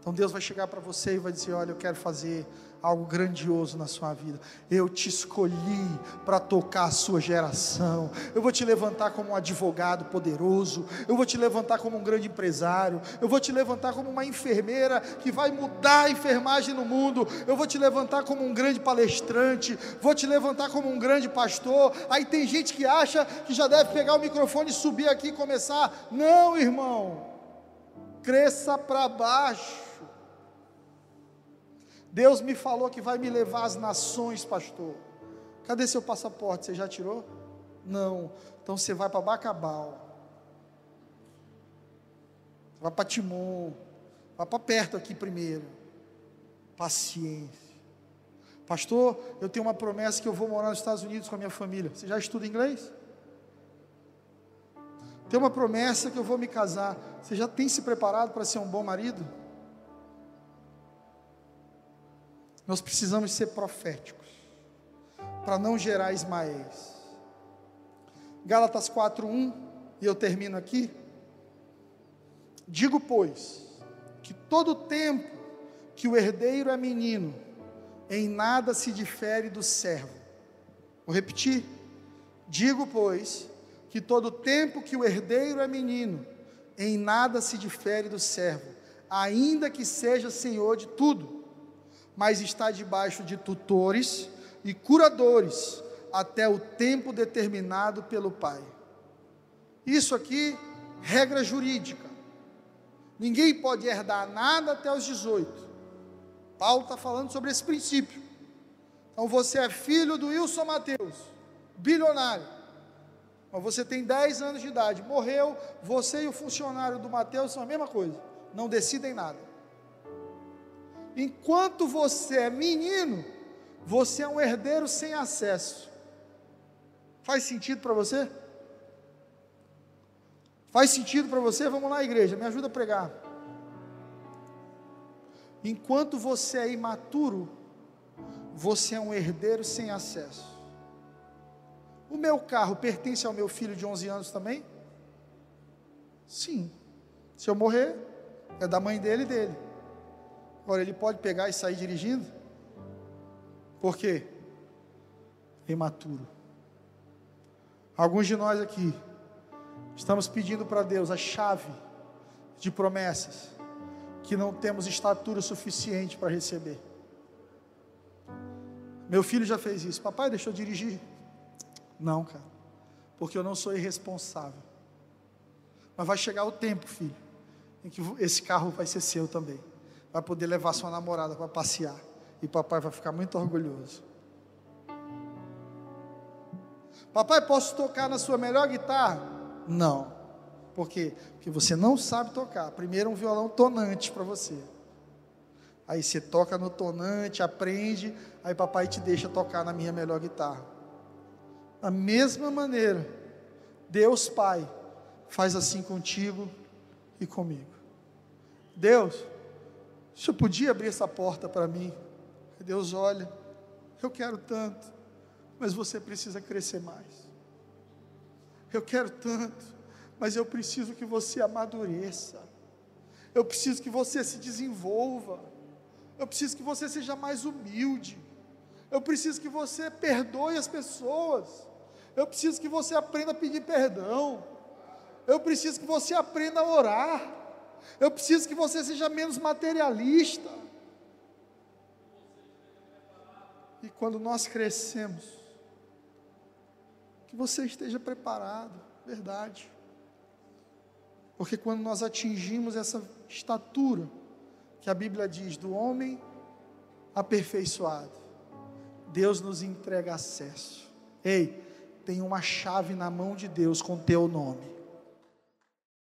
Então 0.00 0.12
Deus 0.12 0.32
vai 0.32 0.40
chegar 0.40 0.66
para 0.66 0.80
você 0.80 1.14
e 1.14 1.18
vai 1.18 1.32
dizer: 1.32 1.52
Olha, 1.52 1.70
eu 1.70 1.76
quero 1.76 1.96
fazer 1.96 2.46
algo 2.82 3.04
grandioso 3.04 3.76
na 3.76 3.86
sua 3.86 4.14
vida. 4.14 4.40
Eu 4.70 4.88
te 4.88 5.08
escolhi 5.08 5.86
para 6.24 6.40
tocar 6.40 6.84
a 6.84 6.90
sua 6.90 7.20
geração. 7.20 8.10
Eu 8.34 8.40
vou 8.40 8.50
te 8.50 8.64
levantar 8.64 9.10
como 9.10 9.30
um 9.30 9.36
advogado 9.36 10.06
poderoso. 10.06 10.86
Eu 11.06 11.16
vou 11.16 11.26
te 11.26 11.36
levantar 11.36 11.78
como 11.78 11.98
um 11.98 12.02
grande 12.02 12.28
empresário. 12.28 13.00
Eu 13.20 13.28
vou 13.28 13.38
te 13.38 13.52
levantar 13.52 13.92
como 13.92 14.10
uma 14.10 14.24
enfermeira 14.24 15.00
que 15.00 15.30
vai 15.30 15.50
mudar 15.50 16.04
a 16.04 16.10
enfermagem 16.10 16.74
no 16.74 16.84
mundo. 16.84 17.26
Eu 17.46 17.56
vou 17.56 17.66
te 17.66 17.76
levantar 17.76 18.24
como 18.24 18.44
um 18.44 18.54
grande 18.54 18.80
palestrante. 18.80 19.78
Vou 20.00 20.14
te 20.14 20.26
levantar 20.26 20.70
como 20.70 20.90
um 20.90 20.98
grande 20.98 21.28
pastor. 21.28 21.92
Aí 22.08 22.24
tem 22.24 22.46
gente 22.46 22.72
que 22.72 22.86
acha 22.86 23.24
que 23.24 23.52
já 23.52 23.66
deve 23.66 23.92
pegar 23.92 24.14
o 24.14 24.18
microfone 24.18 24.70
e 24.70 24.74
subir 24.74 25.08
aqui 25.08 25.28
e 25.28 25.32
começar. 25.32 25.92
Não, 26.10 26.56
irmão. 26.56 27.28
Cresça 28.22 28.76
para 28.78 29.08
baixo 29.08 29.89
Deus 32.12 32.40
me 32.40 32.54
falou 32.54 32.90
que 32.90 33.00
vai 33.00 33.18
me 33.18 33.30
levar 33.30 33.64
às 33.64 33.76
nações, 33.76 34.44
pastor. 34.44 34.94
Cadê 35.66 35.86
seu 35.86 36.02
passaporte? 36.02 36.66
Você 36.66 36.74
já 36.74 36.88
tirou? 36.88 37.24
Não. 37.84 38.32
Então 38.62 38.76
você 38.76 38.92
vai 38.92 39.08
para 39.08 39.20
Bacabal. 39.20 40.08
Vai 42.80 42.90
para 42.90 43.04
Timon. 43.04 43.72
Vai 44.36 44.46
para 44.46 44.58
perto 44.58 44.96
aqui 44.96 45.14
primeiro. 45.14 45.64
Paciência. 46.76 47.70
Pastor, 48.66 49.18
eu 49.40 49.48
tenho 49.48 49.66
uma 49.66 49.74
promessa 49.74 50.22
que 50.22 50.28
eu 50.28 50.32
vou 50.32 50.48
morar 50.48 50.70
nos 50.70 50.78
Estados 50.78 51.02
Unidos 51.02 51.28
com 51.28 51.34
a 51.34 51.38
minha 51.38 51.50
família. 51.50 51.90
Você 51.94 52.06
já 52.06 52.18
estuda 52.18 52.46
inglês? 52.46 52.92
Tem 55.28 55.38
uma 55.38 55.50
promessa 55.50 56.10
que 56.10 56.18
eu 56.18 56.24
vou 56.24 56.38
me 56.38 56.48
casar. 56.48 56.96
Você 57.22 57.36
já 57.36 57.46
tem 57.46 57.68
se 57.68 57.82
preparado 57.82 58.32
para 58.32 58.44
ser 58.44 58.58
um 58.58 58.66
bom 58.66 58.82
marido? 58.82 59.24
Nós 62.70 62.80
precisamos 62.80 63.32
ser 63.32 63.48
proféticos 63.48 64.28
para 65.44 65.58
não 65.58 65.76
gerar 65.76 66.12
Ismaéis. 66.12 66.94
Gálatas 68.46 68.88
4:1 68.88 69.52
e 70.00 70.06
eu 70.06 70.14
termino 70.14 70.56
aqui. 70.56 70.88
Digo, 72.68 73.00
pois, 73.00 73.66
que 74.22 74.32
todo 74.32 74.76
tempo 74.76 75.36
que 75.96 76.06
o 76.06 76.16
herdeiro 76.16 76.70
é 76.70 76.76
menino, 76.76 77.34
em 78.08 78.28
nada 78.28 78.72
se 78.72 78.92
difere 78.92 79.50
do 79.50 79.64
servo. 79.64 80.14
Vou 81.04 81.12
repetir. 81.12 81.64
Digo, 82.46 82.86
pois, 82.86 83.48
que 83.88 84.00
todo 84.00 84.30
tempo 84.30 84.80
que 84.80 84.96
o 84.96 85.04
herdeiro 85.04 85.58
é 85.58 85.66
menino, 85.66 86.24
em 86.78 86.96
nada 86.96 87.40
se 87.40 87.58
difere 87.58 88.08
do 88.08 88.20
servo, 88.20 88.76
ainda 89.10 89.68
que 89.68 89.84
seja 89.84 90.30
senhor 90.30 90.76
de 90.76 90.86
tudo 90.86 91.39
mas 92.20 92.42
está 92.42 92.70
debaixo 92.70 93.22
de 93.22 93.38
tutores 93.38 94.28
e 94.62 94.74
curadores 94.74 95.82
até 96.12 96.46
o 96.46 96.58
tempo 96.58 97.14
determinado 97.14 98.02
pelo 98.02 98.30
Pai. 98.30 98.62
Isso 99.86 100.14
aqui, 100.14 100.54
regra 101.00 101.42
jurídica. 101.42 102.06
Ninguém 103.18 103.62
pode 103.62 103.86
herdar 103.86 104.28
nada 104.28 104.72
até 104.72 104.92
os 104.92 105.06
18. 105.06 105.66
Paulo 106.58 106.82
está 106.82 106.98
falando 106.98 107.32
sobre 107.32 107.50
esse 107.50 107.64
princípio. 107.64 108.22
Então 109.14 109.26
você 109.26 109.58
é 109.58 109.70
filho 109.70 110.18
do 110.18 110.26
Wilson 110.26 110.66
Mateus, 110.66 111.14
bilionário. 111.78 112.46
Mas 113.50 113.62
você 113.62 113.82
tem 113.82 114.04
10 114.04 114.42
anos 114.42 114.60
de 114.60 114.68
idade, 114.68 115.02
morreu, 115.04 115.56
você 115.82 116.24
e 116.24 116.28
o 116.28 116.32
funcionário 116.32 116.98
do 116.98 117.08
Mateus 117.08 117.50
são 117.52 117.62
a 117.62 117.66
mesma 117.66 117.88
coisa, 117.88 118.20
não 118.52 118.68
decidem 118.68 119.14
nada. 119.14 119.49
Enquanto 121.16 121.86
você 121.86 122.40
é 122.40 122.50
menino, 122.50 123.24
você 123.86 124.22
é 124.22 124.28
um 124.28 124.40
herdeiro 124.40 124.86
sem 124.86 125.14
acesso. 125.14 125.90
Faz 127.22 127.44
sentido 127.44 127.80
para 127.80 127.92
você? 127.92 128.30
Faz 130.70 130.90
sentido 130.90 131.28
para 131.28 131.40
você? 131.40 131.68
Vamos 131.68 131.90
lá, 131.90 132.02
igreja, 132.02 132.36
me 132.36 132.44
ajuda 132.44 132.68
a 132.68 132.70
pregar. 132.70 133.10
Enquanto 135.62 136.18
você 136.18 136.58
é 136.58 136.72
imaturo, 136.72 137.48
você 138.54 138.94
é 138.94 139.00
um 139.00 139.12
herdeiro 139.12 139.64
sem 139.64 139.90
acesso. 139.90 140.58
O 142.08 142.16
meu 142.16 142.38
carro 142.38 142.76
pertence 142.76 143.26
ao 143.26 143.32
meu 143.32 143.48
filho 143.48 143.76
de 143.76 143.84
11 143.84 144.08
anos 144.08 144.30
também? 144.30 144.64
Sim. 146.26 146.70
Se 147.36 147.48
eu 147.48 147.54
morrer, 147.54 147.96
é 148.60 148.66
da 148.66 148.80
mãe 148.80 148.98
dele 148.98 149.22
e 149.22 149.26
dele. 149.26 149.69
Agora, 150.70 150.82
ele 150.82 150.92
pode 150.92 151.18
pegar 151.18 151.48
e 151.48 151.52
sair 151.52 151.74
dirigindo? 151.74 152.24
Por 153.80 153.96
quê? 153.96 154.24
imaturo. 155.66 156.24
Alguns 157.96 158.28
de 158.28 158.36
nós 158.36 158.60
aqui 158.60 158.94
estamos 159.96 160.28
pedindo 160.28 160.64
para 160.64 160.84
Deus 160.84 161.10
a 161.10 161.16
chave 161.16 161.72
de 162.56 162.70
promessas 162.70 163.48
que 164.22 164.36
não 164.36 164.54
temos 164.54 164.86
estatura 164.86 165.42
suficiente 165.42 166.16
para 166.16 166.28
receber. 166.28 166.78
Meu 169.08 169.24
filho 169.24 169.44
já 169.44 169.58
fez 169.58 169.82
isso. 169.82 170.00
Papai, 170.00 170.30
deixa 170.30 170.50
eu 170.50 170.52
dirigir. 170.52 171.00
Não, 171.98 172.24
cara. 172.24 172.44
Porque 173.18 173.36
eu 173.36 173.42
não 173.42 173.56
sou 173.56 173.76
irresponsável. 173.76 174.62
Mas 175.96 176.06
vai 176.06 176.16
chegar 176.16 176.44
o 176.44 176.52
tempo, 176.52 176.86
filho, 176.86 177.16
em 177.84 177.90
que 177.90 178.00
esse 178.20 178.40
carro 178.40 178.70
vai 178.70 178.86
ser 178.86 179.00
seu 179.00 179.26
também. 179.26 179.58
Vai 180.12 180.22
poder 180.22 180.46
levar 180.46 180.72
sua 180.72 180.90
namorada 180.90 181.34
para 181.34 181.48
passear. 181.48 181.96
E 182.42 182.48
papai 182.48 182.80
vai 182.80 182.90
ficar 182.90 183.12
muito 183.12 183.38
orgulhoso. 183.38 184.02
Papai, 187.12 187.44
posso 187.44 187.74
tocar 187.76 188.08
na 188.08 188.18
sua 188.18 188.38
melhor 188.38 188.68
guitarra? 188.68 189.20
Não. 189.66 190.12
Por 190.74 190.88
quê? 190.88 191.14
Porque 191.32 191.50
você 191.50 191.74
não 191.74 191.96
sabe 191.96 192.30
tocar. 192.30 192.70
Primeiro 192.70 193.10
um 193.10 193.14
violão 193.14 193.48
tonante 193.48 194.10
para 194.10 194.22
você. 194.22 194.58
Aí 195.86 196.02
você 196.02 196.20
toca 196.20 196.56
no 196.56 196.70
tonante, 196.70 197.42
aprende, 197.42 198.14
aí 198.44 198.54
papai 198.54 198.86
te 198.86 199.00
deixa 199.00 199.28
tocar 199.28 199.64
na 199.64 199.72
minha 199.72 199.92
melhor 199.92 200.20
guitarra. 200.20 200.64
Da 201.80 201.90
mesma 201.90 202.48
maneira, 202.48 203.08
Deus 203.88 204.28
Pai 204.28 204.68
faz 205.28 205.56
assim 205.56 205.82
contigo 205.82 206.48
e 207.18 207.26
comigo. 207.26 207.74
Deus, 208.76 209.26
o 210.14 210.18
Senhor 210.18 210.36
podia 210.36 210.70
abrir 210.70 210.88
essa 210.88 211.06
porta 211.08 211.48
para 211.48 211.66
mim? 211.66 211.92
Deus 212.58 212.92
olha, 212.92 213.30
eu 214.02 214.10
quero 214.10 214.38
tanto, 214.38 214.92
mas 215.58 215.72
você 215.72 215.98
precisa 215.98 216.40
crescer 216.40 216.80
mais. 216.80 217.28
Eu 218.72 218.82
quero 218.82 219.10
tanto, 219.10 219.64
mas 220.18 220.36
eu 220.36 220.44
preciso 220.44 220.94
que 220.94 221.04
você 221.04 221.42
amadureça. 221.42 222.40
Eu 223.34 223.44
preciso 223.44 223.82
que 223.82 223.90
você 223.90 224.22
se 224.22 224.38
desenvolva. 224.38 225.40
Eu 226.18 226.26
preciso 226.26 226.56
que 226.56 226.62
você 226.62 226.88
seja 226.88 227.16
mais 227.16 227.44
humilde. 227.44 228.18
Eu 228.90 229.00
preciso 229.00 229.40
que 229.40 229.48
você 229.48 229.90
perdoe 229.90 230.56
as 230.56 230.68
pessoas. 230.68 231.48
Eu 232.14 232.26
preciso 232.26 232.60
que 232.60 232.68
você 232.68 232.94
aprenda 232.94 233.30
a 233.30 233.34
pedir 233.34 233.62
perdão. 233.62 234.44
Eu 235.26 235.40
preciso 235.40 235.80
que 235.80 235.86
você 235.86 236.12
aprenda 236.12 236.60
a 236.60 236.68
orar. 236.68 237.39
Eu 237.98 238.10
preciso 238.10 238.48
que 238.48 238.54
você 238.54 238.82
seja 238.84 239.08
menos 239.08 239.38
materialista. 239.38 240.50
E 243.82 243.88
quando 243.88 244.18
nós 244.18 244.46
crescemos, 244.46 245.24
que 247.26 247.36
você 247.36 247.64
esteja 247.64 247.98
preparado, 247.98 248.72
verdade. 249.06 249.70
Porque 251.38 251.56
quando 251.56 251.80
nós 251.80 252.02
atingimos 252.02 252.76
essa 252.76 253.02
estatura, 253.28 254.08
que 254.80 254.90
a 254.90 254.94
Bíblia 254.94 255.28
diz, 255.28 255.56
do 255.56 255.72
homem 255.72 256.20
aperfeiçoado, 257.14 258.18
Deus 259.08 259.40
nos 259.40 259.62
entrega 259.62 260.14
acesso. 260.14 260.90
Ei, 261.24 261.62
tem 262.04 262.20
uma 262.20 262.42
chave 262.42 262.94
na 262.94 263.10
mão 263.10 263.34
de 263.34 263.48
Deus 263.48 263.80
com 263.80 263.98
teu 263.98 264.26
nome. 264.26 264.79